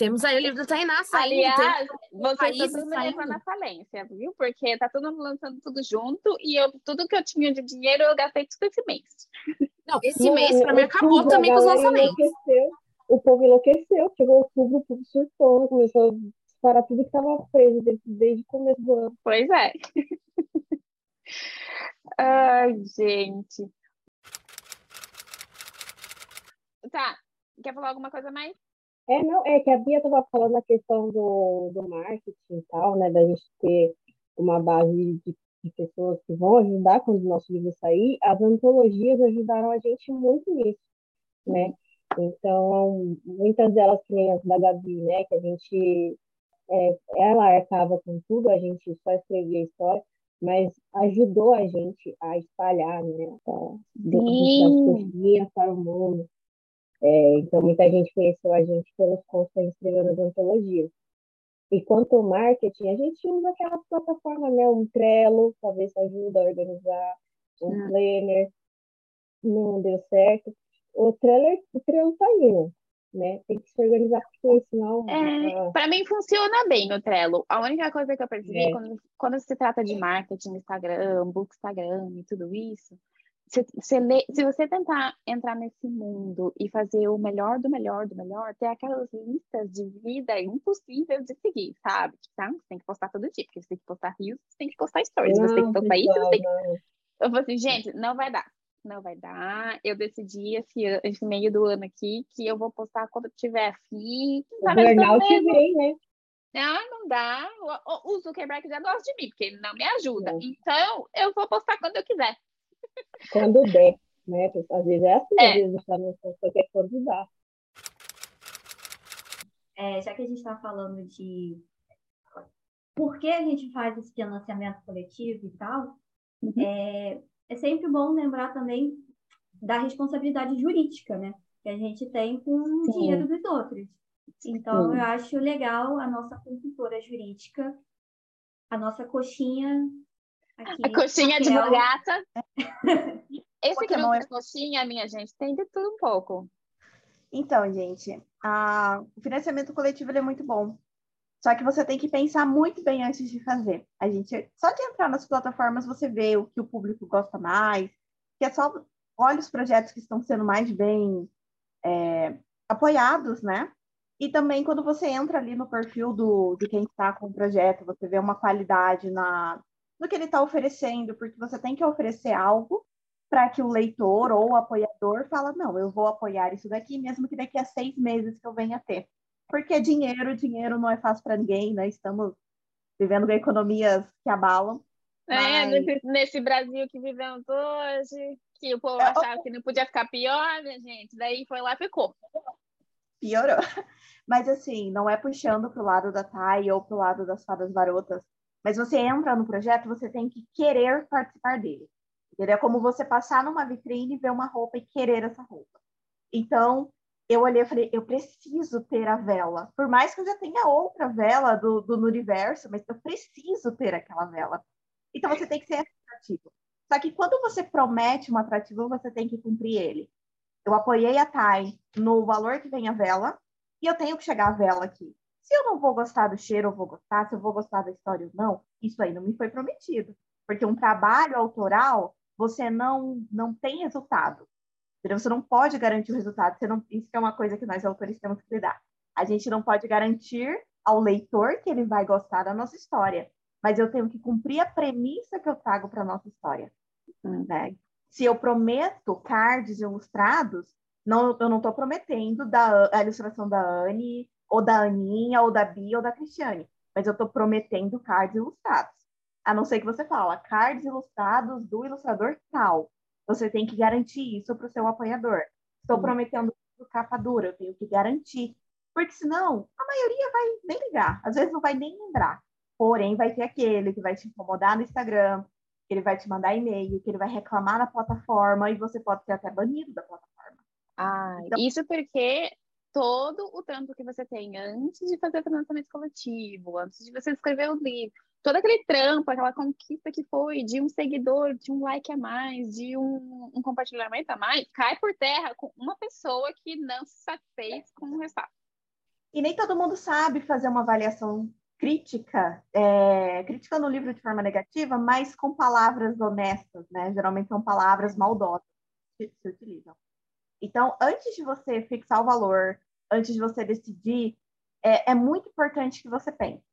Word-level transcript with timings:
Temos 0.00 0.24
aí 0.24 0.34
o 0.34 0.40
livro 0.40 0.56
da 0.56 0.64
Tainá 0.64 1.04
saindo. 1.04 1.44
Aliás, 1.44 1.86
vocês 2.10 2.58
estão 2.58 2.86
me 2.86 2.96
levando 2.96 3.32
à 3.32 3.40
falência, 3.40 4.06
viu? 4.06 4.32
Porque 4.34 4.78
tá 4.78 4.88
todo 4.88 5.10
mundo 5.10 5.24
lançando 5.24 5.60
tudo 5.60 5.82
junto 5.82 6.38
e 6.40 6.58
eu, 6.58 6.72
tudo 6.86 7.06
que 7.06 7.14
eu 7.14 7.22
tinha 7.22 7.52
de 7.52 7.60
dinheiro 7.60 8.04
eu 8.04 8.16
gastei 8.16 8.46
tudo 8.46 8.70
esse 8.70 8.82
mês. 8.86 9.04
Não, 9.86 10.00
esse 10.02 10.24
não, 10.24 10.34
mês 10.34 10.58
para 10.58 10.72
mim 10.72 10.80
acabou 10.80 11.28
também 11.28 11.50
com 11.52 11.58
os 11.58 11.66
lançamentos. 11.66 12.30
O 13.08 13.20
povo 13.20 13.44
enlouqueceu, 13.44 14.10
chegou 14.16 14.36
outubro, 14.38 14.78
o 14.78 14.84
povo 14.86 15.04
surtou, 15.04 15.68
começou 15.68 16.08
a 16.08 16.14
disparar 16.46 16.86
tudo 16.86 17.02
que 17.02 17.08
estava 17.08 17.46
preso 17.52 17.82
desde, 17.82 18.02
desde 18.06 18.40
o 18.40 18.46
começo 18.46 18.80
do 18.80 18.94
ano. 18.94 19.18
Pois 19.22 19.50
é. 19.50 19.72
Ai, 22.16 22.72
gente. 22.86 23.70
Tá, 26.90 27.18
quer 27.62 27.74
falar 27.74 27.90
alguma 27.90 28.10
coisa 28.10 28.30
mais? 28.30 28.56
É, 29.10 29.24
não, 29.24 29.44
é 29.44 29.58
que 29.58 29.70
a 29.70 29.76
Bia 29.76 29.96
estava 29.96 30.24
falando 30.30 30.56
a 30.56 30.62
questão 30.62 31.10
do, 31.10 31.72
do 31.74 31.88
marketing 31.88 32.34
e 32.52 32.62
tal, 32.70 32.94
né? 32.94 33.10
Da 33.10 33.24
gente 33.24 33.42
ter 33.60 33.92
uma 34.36 34.60
base 34.60 35.20
de, 35.26 35.36
de 35.64 35.70
pessoas 35.72 36.20
que 36.24 36.34
vão 36.36 36.58
ajudar 36.58 37.00
quando 37.00 37.24
o 37.24 37.28
nosso 37.28 37.52
livro 37.52 37.72
sair. 37.80 38.18
As 38.22 38.40
antologias 38.40 39.20
ajudaram 39.20 39.72
a 39.72 39.78
gente 39.78 40.12
muito 40.12 40.54
nisso, 40.54 40.78
né? 41.44 41.74
Então, 42.18 43.16
muitas 43.24 43.74
delas, 43.74 44.00
que 44.06 44.14
nem 44.14 44.30
as 44.30 44.44
da 44.44 44.58
Gabi, 44.60 45.02
né? 45.02 45.24
Que 45.24 45.34
a 45.34 45.40
gente, 45.40 46.18
é, 46.70 46.98
ela 47.16 47.46
arcava 47.46 48.00
com 48.04 48.20
tudo, 48.28 48.48
a 48.48 48.58
gente 48.58 48.96
só 49.02 49.10
escrevia 49.12 49.58
a 49.58 49.64
história, 49.64 50.02
mas 50.40 50.72
ajudou 50.94 51.52
a 51.52 51.66
gente 51.66 52.16
a 52.20 52.38
espalhar, 52.38 53.02
né? 53.02 53.36
Das 53.96 55.50
para 55.52 55.72
o 55.72 55.76
mundo. 55.76 56.28
É, 57.02 57.38
então, 57.38 57.62
muita 57.62 57.88
gente 57.90 58.12
conheceu 58.12 58.52
a 58.52 58.62
gente 58.62 58.92
pelos 58.96 59.24
contos 59.26 59.52
que 59.52 59.60
a 59.60 59.62
gente 59.62 59.72
escreveu 59.72 60.04
nas 60.04 60.18
antologias. 60.18 60.90
E 61.70 61.80
quanto 61.82 62.16
ao 62.16 62.22
marketing, 62.22 62.88
a 62.88 62.96
gente 62.96 63.28
usa 63.28 63.48
aquela 63.50 63.78
plataforma, 63.88 64.50
né? 64.50 64.68
Um 64.68 64.86
Trello, 64.86 65.54
talvez 65.60 65.96
ajuda 65.96 66.40
a 66.40 66.44
organizar, 66.44 67.14
um 67.62 67.68
ah. 67.68 67.88
planner, 67.88 68.50
não 69.42 69.80
deu 69.80 69.98
certo. 70.08 70.54
O 70.94 71.12
Trello, 71.12 71.58
o 71.72 71.80
Trello 71.80 72.16
tá 72.18 72.26
indo, 72.40 72.72
né? 73.14 73.40
Tem 73.46 73.58
que 73.60 73.70
se 73.70 73.80
organizar, 73.80 74.20
porque 74.20 74.66
senão... 74.68 75.08
É, 75.08 75.54
ah, 75.54 75.70
Para 75.70 75.88
mim, 75.88 76.04
funciona 76.04 76.68
bem 76.68 76.92
o 76.92 77.00
Trello. 77.00 77.46
A 77.48 77.62
única 77.62 77.90
coisa 77.92 78.16
que 78.16 78.22
eu 78.22 78.28
percebi, 78.28 78.64
é. 78.64 78.72
quando, 78.72 78.96
quando 79.16 79.40
se 79.40 79.54
trata 79.54 79.84
de 79.84 79.96
marketing, 79.96 80.56
Instagram, 80.56 81.26
book 81.26 81.54
Instagram 81.54 82.10
e 82.16 82.24
tudo 82.24 82.52
isso, 82.54 82.98
se, 83.50 83.66
se, 83.82 83.98
se, 84.32 84.44
você 84.44 84.68
tentar 84.68 85.16
entrar 85.26 85.56
nesse 85.56 85.88
mundo 85.88 86.52
e 86.58 86.68
fazer 86.70 87.08
o 87.08 87.18
melhor 87.18 87.58
do 87.58 87.68
melhor 87.68 88.06
do 88.06 88.14
melhor, 88.14 88.54
tem 88.54 88.68
aquelas 88.68 89.08
listas 89.12 89.68
de 89.72 89.88
vida 90.04 90.40
impossíveis 90.40 91.24
de 91.24 91.34
seguir, 91.34 91.74
sabe? 91.82 92.16
Tá? 92.36 92.48
Você 92.48 92.68
tem 92.68 92.78
que 92.78 92.84
postar 92.84 93.08
todo 93.08 93.30
dia, 93.32 93.44
porque 93.44 93.60
você 93.60 93.68
tem 93.70 93.78
que 93.78 93.84
postar 93.84 94.14
rios, 94.20 94.38
você 94.48 94.56
tem 94.56 94.68
que 94.68 94.76
postar 94.76 95.04
stories, 95.04 95.36
não, 95.36 95.48
você 95.48 95.54
tem 95.56 95.66
que 95.66 95.72
postar 95.72 95.98
isso, 95.98 96.12
você 96.12 96.30
tem 96.30 96.40
que... 96.40 96.48
Eu 97.20 97.30
falei 97.30 97.42
assim, 97.42 97.58
gente, 97.58 97.92
não 97.92 98.14
vai 98.14 98.30
dar. 98.30 98.46
Não 98.84 99.02
vai 99.02 99.16
dar. 99.16 99.78
Eu 99.84 99.96
decidi 99.96 100.56
esse, 100.56 100.84
esse 101.02 101.24
meio 101.26 101.52
do 101.52 101.64
ano 101.64 101.84
aqui 101.84 102.24
que 102.34 102.46
eu 102.46 102.56
vou 102.56 102.70
postar 102.70 103.08
quando 103.08 103.28
tiver 103.36 103.68
afim. 103.68 104.44
O 104.62 104.74
burnout 104.74 105.26
vem, 105.28 105.74
né? 105.74 105.94
Ah, 106.54 106.80
não 106.90 107.06
dá. 107.06 107.48
O, 107.86 108.14
o 108.14 108.20
Zuckerberg 108.20 108.66
já 108.68 108.80
gosta 108.80 109.02
de 109.02 109.14
mim, 109.20 109.28
porque 109.28 109.44
ele 109.44 109.60
não 109.60 109.74
me 109.74 109.84
ajuda. 109.84 110.32
Então, 110.40 111.06
eu 111.14 111.32
vou 111.34 111.46
postar 111.46 111.78
quando 111.78 111.96
eu 111.96 112.04
quiser. 112.04 112.34
Quando 113.32 113.62
der, 113.62 113.96
né? 114.26 114.50
Às 114.70 114.84
vezes 114.84 115.02
é 115.02 115.14
assim, 115.14 115.34
é. 115.38 115.48
às 115.48 115.54
vezes 115.54 115.80
está 115.80 115.98
no 115.98 116.14
que 116.52 116.58
é 116.58 116.68
quando 116.72 117.04
dá. 117.04 117.28
É, 119.76 120.02
já 120.02 120.14
que 120.14 120.22
a 120.22 120.26
gente 120.26 120.38
está 120.38 120.56
falando 120.58 121.06
de 121.06 121.58
por 122.94 123.18
que 123.18 123.30
a 123.30 123.42
gente 123.42 123.72
faz 123.72 123.96
esse 123.96 124.12
financiamento 124.12 124.82
coletivo 124.84 125.46
e 125.46 125.50
tal, 125.50 125.96
uhum. 126.42 126.52
é, 126.58 127.22
é 127.48 127.56
sempre 127.56 127.88
bom 127.88 128.10
lembrar 128.10 128.52
também 128.52 128.92
da 129.54 129.78
responsabilidade 129.78 130.60
jurídica, 130.60 131.16
né? 131.16 131.32
Que 131.62 131.70
a 131.70 131.78
gente 131.78 132.06
tem 132.10 132.38
com 132.40 132.62
Sim. 132.64 132.72
o 132.72 132.92
dinheiro 132.92 133.26
dos 133.26 133.44
outros. 133.44 133.88
Então, 134.44 134.90
Sim. 134.90 134.96
eu 134.98 135.02
acho 135.02 135.38
legal 135.38 135.98
a 135.98 136.06
nossa 136.06 136.36
consultora 136.38 137.00
jurídica, 137.00 137.76
a 138.68 138.78
nossa 138.78 139.04
coxinha 139.04 139.88
Aqui, 140.60 140.82
a 140.84 140.92
coxinha 140.92 141.38
Raquel. 141.38 141.58
advogata. 141.58 142.24
Esse 143.62 143.86
grupo 143.86 144.14
é... 144.14 144.18
de 144.20 144.28
coxinha, 144.28 144.84
minha 144.84 145.06
gente, 145.08 145.34
tem 145.36 145.54
de 145.54 145.64
tudo 145.66 145.94
um 145.94 145.96
pouco. 145.98 146.48
Então, 147.32 147.70
gente, 147.72 148.20
a... 148.42 149.02
o 149.16 149.20
financiamento 149.20 149.72
coletivo 149.72 150.10
é 150.12 150.20
muito 150.20 150.44
bom. 150.44 150.76
Só 151.42 151.54
que 151.54 151.64
você 151.64 151.84
tem 151.84 151.98
que 151.98 152.08
pensar 152.08 152.44
muito 152.44 152.82
bem 152.82 153.02
antes 153.02 153.30
de 153.30 153.42
fazer. 153.42 153.86
A 153.98 154.10
gente, 154.10 154.50
só 154.56 154.70
de 154.72 154.82
entrar 154.82 155.08
nas 155.08 155.26
plataformas, 155.26 155.86
você 155.86 156.08
vê 156.08 156.36
o 156.36 156.46
que 156.46 156.60
o 156.60 156.66
público 156.66 157.06
gosta 157.06 157.38
mais, 157.38 157.90
que 158.38 158.44
é 158.44 158.50
só 158.50 158.72
olha 159.16 159.38
os 159.38 159.50
projetos 159.50 159.92
que 159.92 160.00
estão 160.00 160.22
sendo 160.22 160.44
mais 160.44 160.70
bem 160.70 161.30
é, 161.84 162.38
apoiados, 162.68 163.42
né? 163.42 163.72
E 164.18 164.28
também 164.28 164.62
quando 164.62 164.84
você 164.84 165.06
entra 165.06 165.38
ali 165.38 165.54
no 165.54 165.66
perfil 165.68 166.12
do, 166.12 166.56
de 166.56 166.68
quem 166.68 166.82
está 166.82 167.10
com 167.12 167.26
o 167.26 167.32
projeto, 167.32 167.86
você 167.86 168.06
vê 168.06 168.18
uma 168.18 168.34
qualidade 168.34 169.10
na, 169.10 169.62
no 170.00 170.08
que 170.08 170.14
ele 170.14 170.24
está 170.24 170.42
oferecendo, 170.42 171.14
porque 171.14 171.38
você 171.38 171.58
tem 171.58 171.76
que 171.76 171.84
oferecer 171.84 172.32
algo 172.32 172.84
para 173.28 173.48
que 173.48 173.62
o 173.62 173.68
leitor 173.68 174.32
ou 174.32 174.50
o 174.50 174.56
apoiador 174.56 175.28
fala, 175.28 175.52
não, 175.52 175.78
eu 175.78 175.90
vou 175.90 176.08
apoiar 176.08 176.52
isso 176.52 176.68
daqui, 176.68 176.98
mesmo 176.98 177.28
que 177.28 177.36
daqui 177.36 177.58
a 177.58 177.64
seis 177.64 177.96
meses 177.96 178.40
que 178.40 178.46
eu 178.46 178.54
venha 178.54 178.82
ter. 178.84 179.06
Porque 179.48 179.80
dinheiro, 179.80 180.34
dinheiro 180.34 180.78
não 180.78 180.90
é 180.90 180.96
fácil 180.96 181.22
para 181.22 181.36
ninguém, 181.36 181.74
né? 181.74 181.86
Estamos 181.86 182.34
vivendo 182.98 183.30
economias 183.30 184.04
que 184.22 184.30
abalam. 184.30 184.82
É, 185.28 185.66
mas... 185.66 185.70
nesse, 185.70 186.06
nesse, 186.06 186.40
Brasil 186.40 186.88
que 186.88 186.98
vivemos 186.98 187.44
hoje, 187.48 188.38
que 188.54 188.74
o 188.74 188.80
povo 188.80 189.00
é, 189.00 189.04
achava 189.04 189.42
que 189.42 189.50
não 189.50 189.62
podia 189.62 189.86
ficar 189.86 190.08
pior, 190.08 190.62
né, 190.62 190.78
gente? 190.80 191.16
Daí 191.16 191.44
foi 191.46 191.60
lá 191.60 191.74
e 191.74 191.76
ficou. 191.76 192.16
Piorou. 193.20 193.58
Mas 194.26 194.48
assim, 194.48 194.90
não 194.90 195.08
é 195.08 195.16
puxando 195.16 195.70
para 195.70 195.82
o 195.82 195.84
lado 195.84 196.12
da 196.12 196.24
Thay 196.24 196.70
ou 196.70 196.82
para 196.82 196.94
o 196.94 196.98
lado 196.98 197.26
das 197.26 197.44
fadas 197.44 197.72
barotas, 197.72 198.22
mas 198.64 198.76
você 198.76 198.98
entra 198.98 199.34
no 199.34 199.46
projeto, 199.46 199.88
você 199.88 200.08
tem 200.08 200.28
que 200.28 200.46
querer 200.54 201.06
participar 201.08 201.58
dele. 201.58 201.88
Entendeu? 202.32 202.54
É 202.54 202.58
como 202.58 202.80
você 202.80 203.04
passar 203.04 203.44
numa 203.44 203.64
vitrine, 203.64 204.18
ver 204.18 204.30
uma 204.30 204.46
roupa 204.46 204.78
e 204.78 204.86
querer 204.86 205.24
essa 205.24 205.42
roupa. 205.42 205.80
Então, 206.32 206.90
eu 207.28 207.42
olhei 207.42 207.62
e 207.62 207.66
falei, 207.66 207.90
eu 207.92 208.02
preciso 208.04 208.82
ter 208.82 209.06
a 209.06 209.16
vela. 209.16 209.72
Por 209.76 209.88
mais 209.88 210.14
que 210.14 210.20
eu 210.20 210.26
já 210.26 210.36
tenha 210.36 210.66
outra 210.66 211.08
vela 211.08 211.54
do, 211.54 211.80
do 211.80 211.96
universo, 212.06 212.68
mas 212.70 212.82
eu 212.88 212.94
preciso 213.00 213.72
ter 213.76 213.94
aquela 213.94 214.24
vela. 214.26 214.64
Então, 215.14 215.30
você 215.30 215.46
tem 215.46 215.60
que 215.60 215.66
ser 215.66 215.84
atrativo. 216.06 216.52
Só 216.92 216.98
que 216.98 217.12
quando 217.12 217.40
você 217.40 217.62
promete 217.62 218.32
um 218.32 218.38
atrativo, 218.38 218.88
você 218.88 219.10
tem 219.10 219.28
que 219.28 219.38
cumprir 219.38 219.80
ele. 219.80 220.10
Eu 220.64 220.74
apoiei 220.74 221.16
a 221.18 221.26
Thay 221.26 221.78
no 221.96 222.24
valor 222.24 222.60
que 222.60 222.68
vem 222.68 222.88
a 222.88 222.92
vela, 222.92 223.38
e 223.80 223.86
eu 223.86 223.96
tenho 223.96 224.16
que 224.16 224.24
chegar 224.24 224.48
a 224.48 224.52
vela 224.52 224.84
aqui. 224.84 225.14
Se 225.50 225.56
eu 225.56 225.64
não 225.64 225.80
vou 225.80 225.92
gostar 225.94 226.28
do 226.28 226.38
cheiro, 226.38 226.68
eu 226.68 226.72
vou 226.72 226.86
gostar. 226.86 227.28
Se 227.28 227.34
eu 227.34 227.40
vou 227.40 227.52
gostar 227.52 227.82
da 227.82 227.90
história 227.90 228.26
ou 228.26 228.32
não, 228.32 228.60
isso 228.80 229.02
aí 229.02 229.12
não 229.12 229.22
me 229.22 229.36
foi 229.36 229.48
prometido. 229.48 230.14
Porque 230.46 230.64
um 230.64 230.76
trabalho 230.76 231.36
autoral, 231.36 232.14
você 232.38 232.70
não, 232.70 233.26
não 233.32 233.52
tem 233.52 233.78
resultado. 233.78 234.46
Você 235.02 235.28
não 235.28 235.42
pode 235.42 235.76
garantir 235.76 236.12
o 236.12 236.14
resultado. 236.14 236.56
Você 236.56 236.68
não, 236.68 236.84
isso 236.88 237.08
é 237.12 237.18
uma 237.18 237.32
coisa 237.32 237.56
que 237.56 237.66
nós 237.66 237.84
autores 237.84 238.20
temos 238.20 238.40
que 238.40 238.54
lidar. 238.54 238.80
A 239.16 239.24
gente 239.24 239.50
não 239.50 239.60
pode 239.60 239.88
garantir 239.88 240.56
ao 240.84 241.00
leitor 241.00 241.60
que 241.62 241.70
ele 241.70 241.84
vai 241.84 242.06
gostar 242.06 242.44
da 242.44 242.54
nossa 242.54 242.76
história, 242.76 243.28
mas 243.60 243.78
eu 243.78 243.90
tenho 243.90 244.08
que 244.08 244.20
cumprir 244.20 244.60
a 244.60 244.66
premissa 244.66 245.40
que 245.40 245.48
eu 245.48 245.56
trago 245.56 245.88
para 245.88 246.02
a 246.02 246.04
nossa 246.04 246.28
história. 246.28 246.72
Hum. 247.24 247.44
Né? 247.48 247.74
Se 248.08 248.24
eu 248.24 248.36
prometo 248.36 249.16
cards 249.16 249.80
ilustrados, 249.80 250.72
não, 251.04 251.36
eu 251.40 251.48
não 251.48 251.56
estou 251.56 251.72
prometendo 251.72 252.48
da, 252.48 252.88
a 252.92 253.02
ilustração 253.02 253.48
da 253.48 253.60
Anne, 253.60 254.30
ou 254.50 254.60
da 254.60 254.82
Aninha, 254.82 255.40
ou 255.40 255.50
da 255.50 255.64
Bia, 255.64 255.96
ou 255.96 256.02
da 256.02 256.10
Cristiane, 256.10 256.68
mas 256.94 257.06
eu 257.06 257.12
estou 257.12 257.28
prometendo 257.28 258.00
cards 258.00 258.34
ilustrados. 258.34 258.98
A 259.44 259.54
não 259.54 259.64
ser 259.64 259.78
que 259.78 259.86
você 259.86 260.04
fala 260.04 260.36
cards 260.36 260.84
ilustrados 260.84 261.64
do 261.66 261.86
ilustrador 261.86 262.36
tal. 262.50 262.90
Você 263.26 263.48
tem 263.48 263.64
que 263.64 263.76
garantir 263.76 264.38
isso 264.38 264.54
para 264.56 264.66
o 264.66 264.70
seu 264.70 264.86
apoiador. 264.86 265.40
Estou 265.82 265.98
hum. 265.98 266.02
prometendo 266.02 266.54
capa 266.90 267.16
dura, 267.16 267.48
eu 267.48 267.56
tenho 267.56 267.74
que 267.74 267.86
garantir. 267.86 268.56
Porque 268.94 269.12
senão, 269.12 269.68
a 269.78 269.84
maioria 269.86 270.30
vai 270.32 270.42
nem 270.64 270.88
ligar. 270.88 271.20
Às 271.24 271.36
vezes 271.36 271.52
não 271.52 271.60
vai 271.60 271.74
nem 271.74 271.96
lembrar. 271.96 272.40
Porém, 272.76 273.14
vai 273.14 273.32
ter 273.34 273.42
aquele 273.42 273.92
que 273.92 274.00
vai 274.00 274.16
te 274.16 274.26
incomodar 274.26 274.76
no 274.76 274.82
Instagram, 274.82 275.44
que 275.86 275.94
ele 275.94 276.00
vai 276.00 276.16
te 276.16 276.28
mandar 276.28 276.56
e-mail, 276.56 277.00
que 277.00 277.10
ele 277.10 277.18
vai 277.18 277.28
reclamar 277.28 277.78
na 277.78 277.86
plataforma 277.86 278.70
e 278.70 278.76
você 278.76 278.98
pode 278.98 279.24
ser 279.24 279.32
até 279.32 279.50
banido 279.50 279.92
da 279.92 280.02
plataforma. 280.02 280.58
Ah, 280.96 281.38
então, 281.44 281.58
isso 281.58 281.84
porque 281.84 282.50
todo 282.92 283.50
o 283.54 283.62
trampo 283.62 283.94
que 283.94 284.04
você 284.04 284.24
tem 284.24 284.58
antes 284.58 285.08
de 285.08 285.18
fazer 285.18 285.40
o 285.40 285.42
financiamento 285.42 285.88
coletivo, 285.90 286.78
antes 286.78 287.04
de 287.04 287.12
você 287.12 287.32
escrever 287.32 287.70
o 287.70 287.74
livro, 287.74 288.14
todo 288.42 288.56
aquele 288.56 288.84
trampo, 288.84 289.30
aquela 289.30 289.52
conquista 289.52 290.10
que 290.10 290.24
foi 290.24 290.62
de 290.64 290.80
um 290.80 290.88
seguidor, 290.88 291.54
de 291.54 291.70
um 291.70 291.82
like 291.82 292.10
a 292.10 292.16
mais, 292.16 292.74
de 292.74 292.96
um, 292.96 293.50
um 293.54 293.62
compartilhamento 293.62 294.32
a 294.32 294.36
mais, 294.36 294.66
cai 294.72 294.98
por 294.98 295.14
terra 295.14 295.54
com 295.56 295.72
uma 295.76 295.96
pessoa 295.96 296.52
que 296.62 296.76
não 296.76 297.04
se 297.04 297.22
satisfez 297.22 297.90
com 297.94 298.06
o 298.06 298.18
resultado. 298.18 298.50
E 299.32 299.40
nem 299.40 299.54
todo 299.54 299.76
mundo 299.76 299.96
sabe 299.96 300.40
fazer 300.40 300.68
uma 300.68 300.80
avaliação 300.80 301.52
crítica, 301.78 302.62
é, 302.74 303.44
criticando 303.44 303.86
o 303.86 303.90
livro 303.90 304.12
de 304.12 304.20
forma 304.20 304.42
negativa, 304.42 304.98
mas 304.98 305.34
com 305.34 305.54
palavras 305.54 306.20
honestas, 306.20 306.84
né? 306.90 307.12
Geralmente 307.14 307.48
são 307.48 307.62
palavras 307.62 308.16
maldosas 308.16 308.66
que 309.16 309.28
se 309.28 309.48
utilizam. 309.48 309.94
Então, 310.62 310.96
antes 311.00 311.34
de 311.34 311.42
você 311.42 311.82
fixar 311.82 312.20
o 312.20 312.26
valor, 312.26 312.78
antes 313.10 313.32
de 313.32 313.40
você 313.40 313.64
decidir, 313.64 314.36
é, 314.84 315.12
é 315.12 315.14
muito 315.14 315.48
importante 315.48 316.02
que 316.02 316.08
você 316.08 316.30
pense. 316.30 316.64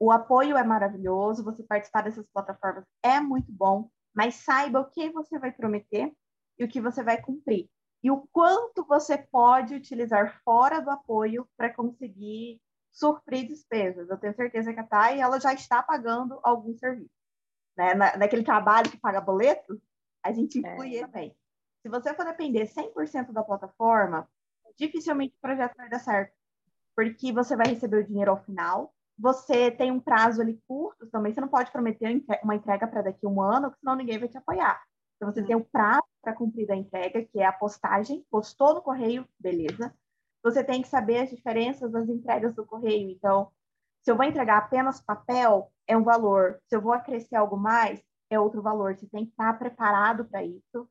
O 0.00 0.12
apoio 0.12 0.56
é 0.56 0.62
maravilhoso, 0.62 1.44
você 1.44 1.62
participar 1.62 2.02
dessas 2.02 2.26
plataformas 2.28 2.84
é 3.02 3.20
muito 3.20 3.50
bom, 3.50 3.90
mas 4.14 4.36
saiba 4.36 4.80
o 4.80 4.90
que 4.90 5.10
você 5.10 5.38
vai 5.38 5.50
prometer 5.50 6.12
e 6.58 6.64
o 6.64 6.68
que 6.68 6.80
você 6.80 7.02
vai 7.02 7.20
cumprir. 7.20 7.68
E 8.02 8.10
o 8.10 8.28
quanto 8.32 8.84
você 8.84 9.18
pode 9.18 9.74
utilizar 9.74 10.40
fora 10.44 10.80
do 10.80 10.90
apoio 10.90 11.48
para 11.56 11.72
conseguir 11.74 12.60
suprir 12.92 13.46
despesas. 13.46 14.08
Eu 14.08 14.16
tenho 14.16 14.34
certeza 14.34 14.72
que 14.72 14.80
a 14.80 14.84
Thay 14.84 15.20
ela 15.20 15.40
já 15.40 15.52
está 15.52 15.82
pagando 15.82 16.38
algum 16.42 16.76
serviço. 16.76 17.10
Né? 17.76 17.94
Na, 17.94 18.16
naquele 18.16 18.44
trabalho 18.44 18.90
que 18.90 18.98
paga 18.98 19.20
boleto, 19.20 19.80
a 20.22 20.32
gente 20.32 20.58
inclui 20.58 20.96
é. 20.96 21.06
também. 21.06 21.36
Se 21.82 21.88
você 21.88 22.12
for 22.14 22.24
depender 22.24 22.66
100% 22.66 23.32
da 23.32 23.42
plataforma, 23.42 24.28
dificilmente 24.76 25.34
o 25.36 25.40
projeto 25.40 25.76
vai 25.76 25.88
dar 25.88 25.98
certo, 25.98 26.32
porque 26.94 27.32
você 27.32 27.56
vai 27.56 27.68
receber 27.68 27.98
o 27.98 28.06
dinheiro 28.06 28.30
ao 28.30 28.42
final, 28.42 28.92
você 29.18 29.70
tem 29.70 29.90
um 29.90 30.00
prazo 30.00 30.40
ali 30.40 30.60
curto 30.66 31.06
também, 31.08 31.32
você 31.32 31.40
não 31.40 31.48
pode 31.48 31.72
prometer 31.72 32.22
uma 32.42 32.54
entrega 32.54 32.86
para 32.86 33.02
daqui 33.02 33.26
a 33.26 33.28
um 33.28 33.42
ano, 33.42 33.72
senão 33.78 33.96
ninguém 33.96 34.18
vai 34.18 34.28
te 34.28 34.38
apoiar. 34.38 34.80
Então, 35.16 35.32
você 35.32 35.42
tem 35.42 35.56
um 35.56 35.64
prazo 35.64 36.04
para 36.22 36.32
cumprir 36.32 36.70
a 36.70 36.76
entrega, 36.76 37.24
que 37.24 37.40
é 37.40 37.44
a 37.44 37.52
postagem, 37.52 38.24
postou 38.30 38.74
no 38.74 38.82
correio, 38.82 39.26
beleza. 39.38 39.92
Você 40.44 40.62
tem 40.62 40.80
que 40.80 40.88
saber 40.88 41.18
as 41.18 41.30
diferenças 41.30 41.90
das 41.90 42.08
entregas 42.08 42.54
do 42.54 42.64
correio. 42.64 43.10
Então, 43.10 43.50
se 44.02 44.12
eu 44.12 44.16
vou 44.16 44.24
entregar 44.24 44.58
apenas 44.58 45.00
papel, 45.00 45.72
é 45.88 45.96
um 45.96 46.04
valor. 46.04 46.60
Se 46.68 46.76
eu 46.76 46.80
vou 46.80 46.92
acrescer 46.92 47.34
algo 47.34 47.56
mais, 47.56 48.00
é 48.30 48.38
outro 48.38 48.62
valor. 48.62 48.96
Você 48.96 49.08
tem 49.08 49.24
que 49.24 49.32
estar 49.32 49.58
preparado 49.58 50.24
para 50.24 50.44
isso. 50.44 50.88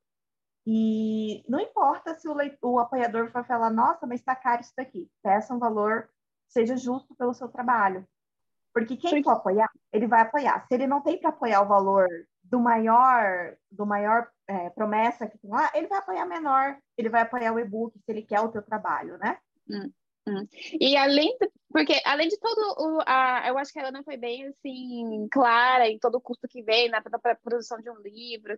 E 0.69 1.45
não 1.47 1.62
importa 1.62 2.13
se 2.15 2.27
o, 2.27 2.34
leitor, 2.34 2.69
o 2.69 2.80
apoiador 2.80 3.32
for 3.32 3.45
falar, 3.45 3.69
nossa, 3.69 4.06
mas 4.06 4.19
está 4.19 4.36
caro 4.36 4.60
isso 4.60 4.73
daqui. 4.75 5.10
Peça 5.23 5.53
um 5.53 5.60
valor, 5.60 6.10
seja 6.49 6.75
justo 6.75 7.15
pelo 7.15 7.34
seu 7.34 7.47
trabalho. 7.47 8.06
Porque 8.73 8.97
quem 8.97 9.12
Porque... 9.12 9.23
for 9.23 9.32
apoiar, 9.32 9.71
ele 9.93 10.08
vai 10.08 10.23
apoiar. 10.23 10.67
Se 10.67 10.73
ele 10.73 10.86
não 10.86 10.99
tem 11.01 11.17
para 11.17 11.30
apoiar 11.30 11.62
o 11.62 11.67
valor 11.69 12.06
do 12.43 12.60
maior, 12.60 13.56
do 13.71 13.86
maior 13.86 14.27
é, 14.45 14.69
promessa 14.71 15.25
que 15.25 15.38
tem 15.38 15.49
lá, 15.49 15.71
ele 15.73 15.88
vai 15.88 15.99
apoiar 15.99 16.25
menor, 16.25 16.77
ele 16.97 17.08
vai 17.08 17.21
apoiar 17.21 17.53
o 17.53 17.60
e-book 17.60 17.97
se 17.97 18.12
ele 18.12 18.23
quer 18.23 18.41
o 18.41 18.51
teu 18.51 18.62
trabalho, 18.62 19.17
né? 19.19 19.38
Hum, 19.69 19.89
hum. 20.27 20.47
E 20.82 20.97
além, 20.97 21.38
de, 21.39 21.49
porque 21.71 22.01
além 22.03 22.27
de 22.27 22.38
todo 22.41 22.75
o, 22.77 23.03
a, 23.06 23.47
eu 23.47 23.58
acho 23.58 23.71
que 23.71 23.80
a 23.80 23.88
Ana 23.88 24.03
foi 24.03 24.17
bem 24.17 24.47
assim 24.47 25.30
clara 25.32 25.88
em 25.88 25.97
todo 25.97 26.15
o 26.15 26.21
custo 26.21 26.45
que 26.45 26.62
vem 26.62 26.89
na, 26.89 27.01
na 27.10 27.36
produção 27.36 27.77
de 27.80 27.89
um 27.89 28.01
livro, 28.01 28.58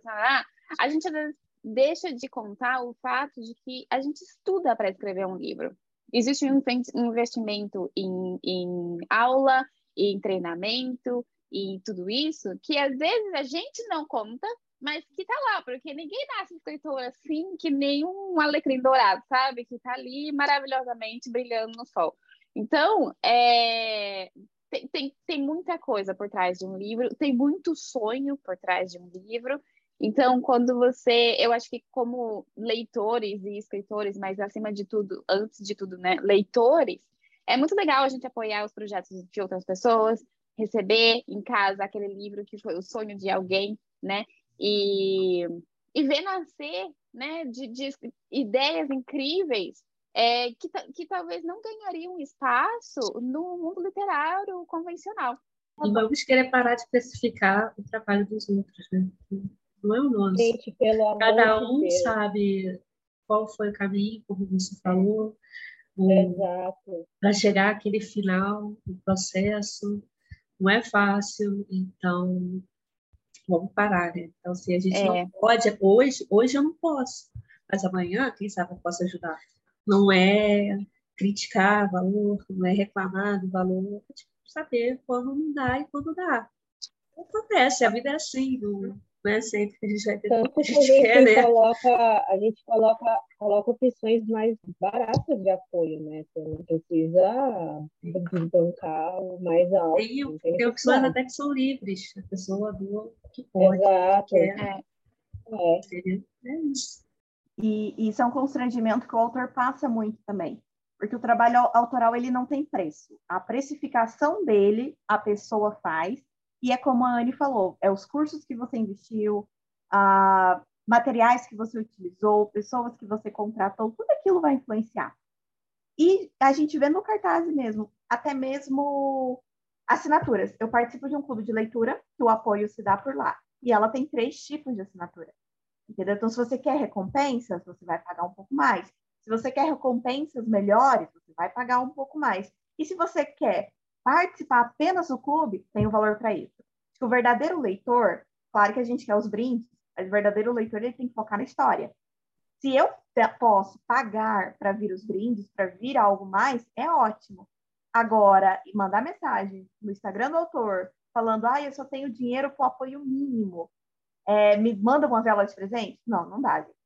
a 0.76 0.88
gente 0.88 1.06
às 1.06 1.12
vezes 1.12 1.36
deixa 1.62 2.12
de 2.12 2.28
contar 2.28 2.82
o 2.82 2.94
fato 2.94 3.40
de 3.40 3.54
que 3.64 3.86
a 3.90 4.00
gente 4.00 4.22
estuda 4.22 4.74
para 4.74 4.90
escrever 4.90 5.26
um 5.26 5.36
livro. 5.36 5.76
Existe 6.12 6.44
um 6.46 7.06
investimento 7.06 7.90
em, 7.96 8.38
em 8.42 8.98
aula, 9.08 9.64
em 9.96 10.18
treinamento, 10.20 11.24
e 11.52 11.80
tudo 11.84 12.08
isso, 12.08 12.48
que 12.62 12.78
às 12.78 12.96
vezes 12.96 13.34
a 13.34 13.42
gente 13.42 13.86
não 13.88 14.06
conta, 14.06 14.46
mas 14.80 15.04
que 15.14 15.24
tá 15.24 15.34
lá, 15.52 15.62
porque 15.62 15.92
ninguém 15.92 16.26
nasce 16.38 16.54
escritor 16.54 17.02
assim 17.02 17.56
que 17.58 17.70
nem 17.70 18.04
um 18.04 18.40
alecrim 18.40 18.80
dourado, 18.80 19.22
sabe? 19.28 19.64
Que 19.64 19.78
tá 19.78 19.92
ali 19.92 20.32
maravilhosamente 20.32 21.30
brilhando 21.30 21.76
no 21.76 21.84
sol. 21.84 22.16
Então, 22.54 23.14
é, 23.22 24.30
tem, 24.70 24.88
tem, 24.88 25.16
tem 25.26 25.42
muita 25.42 25.78
coisa 25.78 26.14
por 26.14 26.30
trás 26.30 26.58
de 26.58 26.64
um 26.64 26.76
livro, 26.76 27.14
tem 27.16 27.34
muito 27.34 27.74
sonho 27.74 28.36
por 28.38 28.56
trás 28.56 28.92
de 28.92 28.98
um 28.98 29.08
livro, 29.08 29.60
então, 30.00 30.40
quando 30.40 30.78
você, 30.78 31.36
eu 31.38 31.52
acho 31.52 31.68
que 31.68 31.84
como 31.90 32.46
leitores 32.56 33.44
e 33.44 33.58
escritores, 33.58 34.16
mas 34.16 34.40
acima 34.40 34.72
de 34.72 34.86
tudo, 34.86 35.22
antes 35.28 35.58
de 35.58 35.74
tudo, 35.74 35.98
né, 35.98 36.16
leitores, 36.22 37.00
é 37.46 37.56
muito 37.56 37.74
legal 37.74 38.04
a 38.04 38.08
gente 38.08 38.26
apoiar 38.26 38.64
os 38.64 38.72
projetos 38.72 39.10
de 39.30 39.40
outras 39.42 39.62
pessoas, 39.62 40.24
receber 40.56 41.22
em 41.28 41.42
casa 41.42 41.84
aquele 41.84 42.08
livro 42.08 42.44
que 42.46 42.58
foi 42.58 42.78
o 42.78 42.82
sonho 42.82 43.16
de 43.16 43.28
alguém, 43.28 43.78
né, 44.02 44.24
e, 44.58 45.44
e 45.94 46.02
ver 46.02 46.22
nascer, 46.22 46.90
né, 47.12 47.44
de, 47.44 47.66
de 47.66 47.90
ideias 48.30 48.88
incríveis 48.90 49.82
é, 50.14 50.50
que, 50.52 50.68
que 50.94 51.06
talvez 51.06 51.44
não 51.44 51.60
ganhariam 51.60 52.18
espaço 52.18 53.00
no 53.20 53.58
mundo 53.58 53.82
literário 53.82 54.64
convencional. 54.66 55.38
E 55.84 55.92
vamos 55.92 56.22
querer 56.24 56.50
parar 56.50 56.74
de 56.74 56.82
especificar 56.82 57.74
o 57.78 57.82
trabalho 57.82 58.26
dos 58.26 58.48
outros, 58.48 58.88
né? 58.92 59.08
Não 59.82 59.96
é 59.96 60.00
o 60.00 60.10
nosso. 60.10 60.36
Gente, 60.36 60.76
Cada 61.18 61.60
um 61.68 61.80
de 61.80 61.90
sabe 62.02 62.80
qual 63.26 63.48
foi 63.48 63.70
o 63.70 63.72
caminho, 63.72 64.22
como 64.26 64.46
você 64.46 64.74
falou, 64.82 65.36
para 67.20 67.32
chegar 67.32 67.70
àquele 67.70 68.00
final, 68.00 68.76
o 68.86 68.96
processo 69.04 70.02
não 70.58 70.70
é 70.70 70.82
fácil, 70.82 71.66
então 71.70 72.62
vamos 73.48 73.72
parar, 73.72 74.14
né? 74.14 74.30
Então, 74.38 74.54
se 74.54 74.74
a 74.74 74.78
gente 74.78 74.96
é. 74.96 75.04
não 75.04 75.30
pode, 75.30 75.76
hoje, 75.80 76.26
hoje 76.30 76.56
eu 76.56 76.62
não 76.62 76.74
posso, 76.74 77.30
mas 77.70 77.84
amanhã, 77.84 78.30
quem 78.36 78.48
sabe 78.48 78.72
eu 78.72 78.78
posso 78.78 79.02
ajudar. 79.04 79.38
Não 79.86 80.10
é 80.12 80.78
criticar 81.16 81.90
valor, 81.90 82.44
não 82.48 82.66
é 82.66 82.72
reclamar 82.72 83.40
do 83.40 83.50
valor, 83.50 84.02
é 84.10 84.12
tipo, 84.12 84.30
saber 84.44 85.00
quando 85.06 85.34
não 85.34 85.52
dá 85.52 85.80
e 85.80 85.86
quando 85.88 86.14
dá. 86.14 86.48
Acontece, 87.18 87.84
a 87.84 87.90
vida 87.90 88.10
é 88.10 88.14
assim, 88.14 88.58
não, 88.58 88.98
né? 89.24 89.40
Sempre 89.40 89.78
que 89.78 89.86
a 89.86 89.88
gente 89.88 90.04
vai 90.04 90.18
ter 90.18 90.28
Tanto 90.28 90.52
que 90.52 90.60
a 90.60 90.64
gente, 90.64 91.02
quer, 91.02 91.24
né? 91.24 91.42
coloca, 91.42 92.24
a 92.28 92.38
gente 92.38 92.64
coloca, 92.64 93.20
coloca 93.38 93.70
opções 93.70 94.26
mais 94.26 94.56
baratas 94.80 95.42
de 95.42 95.50
apoio, 95.50 96.00
né? 96.00 96.24
Você 96.24 96.40
não 96.40 96.64
precisa 96.64 97.86
desbancar 98.02 99.22
o 99.22 99.42
mais 99.42 99.72
alto. 99.72 99.96
Tem, 99.96 100.38
tem, 100.38 100.56
tem 100.56 100.66
opções 100.66 101.04
até 101.04 101.24
que 101.24 101.30
são 101.30 101.52
livres, 101.52 102.12
a 102.16 102.22
pessoa 102.28 102.72
do 102.72 103.12
que 103.32 103.44
pode. 103.52 103.82
Exato. 103.82 104.26
Que 104.26 104.38
é. 104.38 104.80
É. 105.52 105.80
é 106.46 106.56
isso. 106.72 107.04
E 107.62 108.08
isso 108.08 108.22
é 108.22 108.24
um 108.24 108.30
constrangimento 108.30 109.06
que 109.06 109.14
o 109.14 109.18
autor 109.18 109.48
passa 109.52 109.86
muito 109.86 110.18
também, 110.26 110.62
porque 110.98 111.14
o 111.14 111.20
trabalho 111.20 111.58
autoral 111.74 112.16
ele 112.16 112.30
não 112.30 112.46
tem 112.46 112.64
preço. 112.64 113.18
A 113.28 113.38
precificação 113.38 114.44
dele 114.46 114.96
a 115.06 115.18
pessoa 115.18 115.72
faz 115.82 116.18
e 116.62 116.72
é 116.72 116.76
como 116.76 117.04
a 117.04 117.18
Anne 117.18 117.32
falou, 117.32 117.78
é 117.80 117.90
os 117.90 118.04
cursos 118.04 118.44
que 118.44 118.54
você 118.54 118.76
investiu, 118.76 119.48
a 119.90 120.62
materiais 120.86 121.46
que 121.46 121.56
você 121.56 121.78
utilizou, 121.78 122.46
pessoas 122.46 122.96
que 122.96 123.06
você 123.06 123.30
contratou, 123.30 123.92
tudo 123.92 124.10
aquilo 124.10 124.40
vai 124.40 124.54
influenciar. 124.54 125.16
E 125.98 126.32
a 126.40 126.52
gente 126.52 126.78
vê 126.78 126.88
no 126.88 127.02
cartaz 127.02 127.46
mesmo, 127.46 127.92
até 128.08 128.34
mesmo 128.34 129.42
assinaturas. 129.86 130.54
Eu 130.58 130.68
participo 130.68 131.08
de 131.08 131.16
um 131.16 131.22
clube 131.22 131.44
de 131.44 131.52
leitura, 131.52 132.00
que 132.16 132.22
o 132.22 132.28
apoio 132.28 132.68
se 132.68 132.82
dá 132.82 132.96
por 132.96 133.14
lá. 133.14 133.38
E 133.62 133.72
ela 133.72 133.88
tem 133.88 134.06
três 134.06 134.42
tipos 134.42 134.74
de 134.74 134.80
assinatura. 134.80 135.32
Entendeu? 135.88 136.14
Então, 136.14 136.28
se 136.28 136.36
você 136.36 136.56
quer 136.56 136.76
recompensas, 136.76 137.64
você 137.64 137.84
vai 137.84 137.98
pagar 137.98 138.24
um 138.24 138.32
pouco 138.32 138.54
mais. 138.54 138.86
Se 139.20 139.28
você 139.28 139.50
quer 139.50 139.64
recompensas 139.64 140.46
melhores, 140.46 141.08
você 141.12 141.32
vai 141.36 141.50
pagar 141.50 141.80
um 141.80 141.90
pouco 141.90 142.18
mais. 142.18 142.50
E 142.78 142.84
se 142.84 142.94
você 142.94 143.24
quer 143.24 143.72
participar 144.04 144.60
apenas 144.60 145.08
do 145.08 145.18
clube 145.18 145.66
tem 145.72 145.86
um 145.86 145.90
valor 145.90 146.16
para 146.16 146.34
isso. 146.34 146.62
O 147.00 147.08
verdadeiro 147.08 147.60
leitor, 147.60 148.26
claro 148.52 148.74
que 148.74 148.80
a 148.80 148.84
gente 148.84 149.06
quer 149.06 149.16
os 149.16 149.26
brindes, 149.26 149.66
mas 149.96 150.06
o 150.06 150.10
verdadeiro 150.10 150.52
leitor 150.52 150.82
ele 150.82 150.92
tem 150.92 151.08
que 151.08 151.14
focar 151.14 151.38
na 151.38 151.44
história. 151.44 151.90
Se 152.60 152.76
eu 152.76 152.90
posso 153.38 153.80
pagar 153.86 154.54
para 154.58 154.72
vir 154.72 154.92
os 154.92 155.04
brindes, 155.04 155.48
para 155.48 155.66
vir 155.66 155.96
algo 155.96 156.26
mais, 156.26 156.66
é 156.76 156.90
ótimo. 156.90 157.48
Agora, 157.92 158.62
mandar 158.74 159.02
mensagem 159.02 159.68
no 159.80 159.90
Instagram 159.90 160.30
do 160.30 160.36
autor 160.36 160.90
falando, 161.12 161.46
ah, 161.46 161.60
eu 161.60 161.72
só 161.72 161.84
tenho 161.84 162.10
dinheiro 162.10 162.50
para 162.50 162.64
o 162.64 162.66
apoio 162.66 163.00
mínimo, 163.00 163.70
é, 164.26 164.56
me 164.56 164.76
manda 164.76 165.06
uma 165.06 165.22
vela 165.22 165.44
de 165.44 165.54
presente? 165.54 166.00
Não, 166.06 166.28
não 166.28 166.40
dá. 166.40 166.60
Gente. 166.60 166.76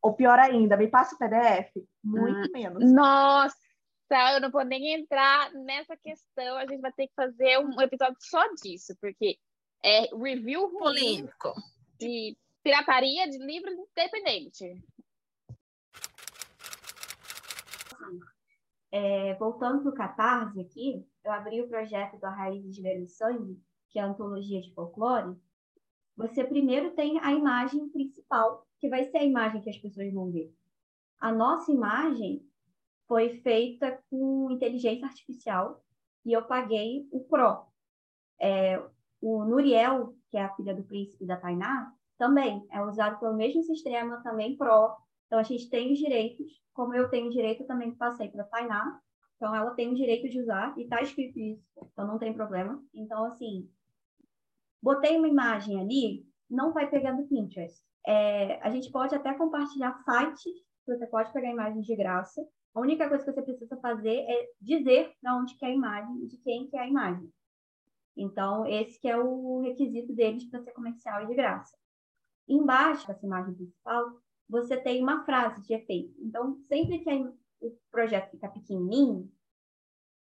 Ou 0.00 0.14
pior 0.14 0.38
ainda, 0.38 0.76
me 0.76 0.88
passa 0.88 1.14
o 1.14 1.18
PDF? 1.18 1.72
Muito 2.02 2.48
hum, 2.48 2.52
menos. 2.52 2.92
Nossa! 2.92 3.67
Eu 4.10 4.40
não 4.40 4.50
vou 4.50 4.64
nem 4.64 4.94
entrar 4.94 5.52
nessa 5.52 5.96
questão. 5.96 6.56
A 6.56 6.66
gente 6.66 6.80
vai 6.80 6.92
ter 6.92 7.08
que 7.08 7.14
fazer 7.14 7.58
um 7.58 7.80
episódio 7.80 8.16
só 8.20 8.46
disso, 8.54 8.96
porque 9.00 9.38
é 9.84 10.14
review 10.14 10.70
polêmico 10.70 11.52
de 11.98 12.36
pirataria 12.62 13.28
de 13.28 13.38
livros 13.38 13.74
independente. 13.74 14.82
É, 18.90 19.34
voltando 19.34 19.82
para 19.82 19.90
o 19.90 19.94
Catarse 19.94 20.60
aqui, 20.60 21.06
eu 21.22 21.30
abri 21.30 21.60
o 21.60 21.68
projeto 21.68 22.18
da 22.18 22.30
Raiz 22.30 22.74
de 22.74 22.80
Ver 22.80 23.06
Sangue, 23.06 23.60
que 23.90 23.98
é 23.98 24.02
a 24.02 24.06
antologia 24.06 24.60
de 24.60 24.72
folclore. 24.72 25.36
Você 26.16 26.42
primeiro 26.42 26.92
tem 26.92 27.20
a 27.20 27.32
imagem 27.32 27.88
principal, 27.90 28.66
que 28.80 28.88
vai 28.88 29.04
ser 29.04 29.18
a 29.18 29.24
imagem 29.24 29.60
que 29.60 29.70
as 29.70 29.76
pessoas 29.76 30.12
vão 30.12 30.30
ver. 30.30 30.52
A 31.20 31.30
nossa 31.30 31.70
imagem 31.70 32.47
foi 33.08 33.40
feita 33.40 33.98
com 34.10 34.50
inteligência 34.50 35.06
artificial 35.06 35.82
e 36.24 36.32
eu 36.32 36.44
paguei 36.44 37.08
o 37.10 37.20
Pro. 37.24 37.64
É, 38.38 38.80
o 39.20 39.44
Nuriel, 39.44 40.14
que 40.30 40.36
é 40.36 40.44
a 40.44 40.54
filha 40.54 40.74
do 40.74 40.84
príncipe 40.84 41.26
da 41.26 41.38
Tainá, 41.38 41.92
também 42.18 42.66
é 42.70 42.82
usado 42.82 43.18
pelo 43.18 43.34
mesmo 43.34 43.62
sistema, 43.62 44.22
também 44.22 44.56
Pro. 44.56 44.94
Então, 45.26 45.38
a 45.38 45.42
gente 45.42 45.70
tem 45.70 45.92
os 45.92 45.98
direitos, 45.98 46.46
como 46.74 46.94
eu 46.94 47.08
tenho 47.08 47.30
direito, 47.30 47.66
também 47.66 47.94
passei 47.94 48.28
para 48.28 48.42
a 48.42 48.46
Tainá. 48.46 49.00
Então, 49.36 49.54
ela 49.54 49.70
tem 49.70 49.90
o 49.90 49.94
direito 49.94 50.28
de 50.28 50.40
usar, 50.40 50.76
e 50.76 50.82
está 50.82 51.00
escrito 51.00 51.38
isso, 51.38 51.64
então 51.92 52.06
não 52.06 52.18
tem 52.18 52.34
problema. 52.34 52.82
Então, 52.92 53.24
assim, 53.24 53.70
botei 54.82 55.16
uma 55.16 55.28
imagem 55.28 55.80
ali, 55.80 56.26
não 56.50 56.72
vai 56.72 56.90
pegar 56.90 57.12
no 57.12 57.26
Pinterest. 57.26 57.80
É, 58.06 58.60
a 58.60 58.70
gente 58.70 58.90
pode 58.90 59.14
até 59.14 59.32
compartilhar 59.34 59.94
sites, 60.04 60.52
você 60.86 61.06
pode 61.06 61.32
pegar 61.32 61.50
imagens 61.50 61.86
de 61.86 61.94
graça, 61.94 62.44
a 62.74 62.80
única 62.80 63.08
coisa 63.08 63.24
que 63.24 63.32
você 63.32 63.42
precisa 63.42 63.76
fazer 63.78 64.18
é 64.18 64.48
dizer 64.60 65.12
de 65.22 65.30
onde 65.30 65.54
que 65.56 65.64
é 65.64 65.68
a 65.68 65.74
imagem 65.74 66.22
e 66.22 66.26
de 66.26 66.36
quem 66.38 66.68
que 66.68 66.76
é 66.76 66.80
a 66.80 66.88
imagem. 66.88 67.32
Então, 68.16 68.66
esse 68.66 69.00
que 69.00 69.08
é 69.08 69.16
o 69.16 69.60
requisito 69.60 70.12
deles 70.12 70.44
para 70.50 70.62
ser 70.62 70.72
comercial 70.72 71.22
e 71.22 71.26
de 71.26 71.34
graça. 71.34 71.76
Embaixo 72.48 73.06
dessa 73.06 73.24
imagem 73.24 73.54
principal, 73.54 74.20
você 74.48 74.76
tem 74.76 75.02
uma 75.02 75.24
frase 75.24 75.62
de 75.62 75.74
efeito. 75.74 76.14
Então, 76.18 76.58
sempre 76.66 76.98
que 76.98 77.10
o 77.60 77.76
projeto 77.90 78.30
fica 78.30 78.48
pequenininho, 78.48 79.30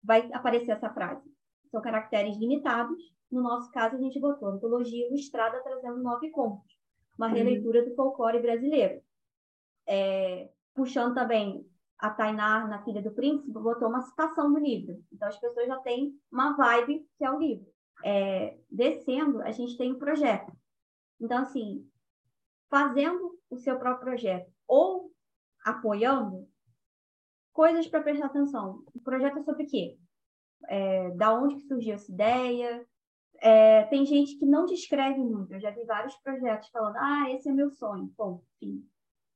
vai 0.02 0.30
aparecer 0.32 0.70
essa 0.70 0.92
frase. 0.92 1.30
São 1.70 1.80
caracteres 1.82 2.36
limitados. 2.36 2.98
No 3.30 3.42
nosso 3.42 3.70
caso, 3.70 3.96
a 3.96 3.98
gente 3.98 4.20
botou 4.20 4.48
antologia 4.48 5.06
ilustrada 5.08 5.62
trazendo 5.62 6.02
nove 6.02 6.30
contos. 6.30 6.76
Uma 7.18 7.28
uhum. 7.28 7.34
releitura 7.34 7.84
do 7.84 7.94
folclore 7.94 8.40
brasileiro. 8.40 9.02
É, 9.86 10.50
puxando 10.74 11.14
também 11.14 11.66
a 12.02 12.10
Tainá, 12.10 12.66
na 12.66 12.82
Filha 12.82 13.00
do 13.00 13.12
Príncipe, 13.12 13.48
botou 13.52 13.88
uma 13.88 14.02
citação 14.02 14.52
do 14.52 14.58
livro. 14.58 15.00
Então, 15.12 15.28
as 15.28 15.38
pessoas 15.38 15.68
já 15.68 15.78
têm 15.78 16.12
uma 16.32 16.56
vibe 16.56 17.08
que 17.16 17.24
é 17.24 17.30
o 17.30 17.38
livro. 17.38 17.72
É, 18.04 18.58
descendo, 18.68 19.40
a 19.40 19.52
gente 19.52 19.78
tem 19.78 19.92
o 19.92 19.94
um 19.94 19.98
projeto. 20.00 20.52
Então, 21.20 21.38
assim, 21.38 21.88
fazendo 22.68 23.38
o 23.48 23.56
seu 23.56 23.78
próprio 23.78 24.04
projeto 24.04 24.52
ou 24.66 25.12
apoiando, 25.64 26.48
coisas 27.52 27.86
para 27.86 28.02
prestar 28.02 28.26
atenção. 28.26 28.82
O 28.92 29.00
projeto 29.00 29.38
é 29.38 29.42
sobre 29.44 29.62
o 29.62 29.68
quê? 29.68 29.96
É, 30.66 31.10
da 31.10 31.32
onde 31.32 31.54
que 31.54 31.68
surgiu 31.68 31.94
essa 31.94 32.10
ideia? 32.10 32.84
É, 33.38 33.84
tem 33.84 34.04
gente 34.04 34.36
que 34.40 34.44
não 34.44 34.66
descreve 34.66 35.20
muito. 35.20 35.54
Eu 35.54 35.60
já 35.60 35.70
vi 35.70 35.84
vários 35.84 36.16
projetos 36.16 36.68
falando, 36.70 36.96
ah, 36.96 37.30
esse 37.30 37.48
é 37.48 37.52
meu 37.52 37.70
sonho. 37.70 38.12
Bom, 38.18 38.42
enfim. 38.60 38.84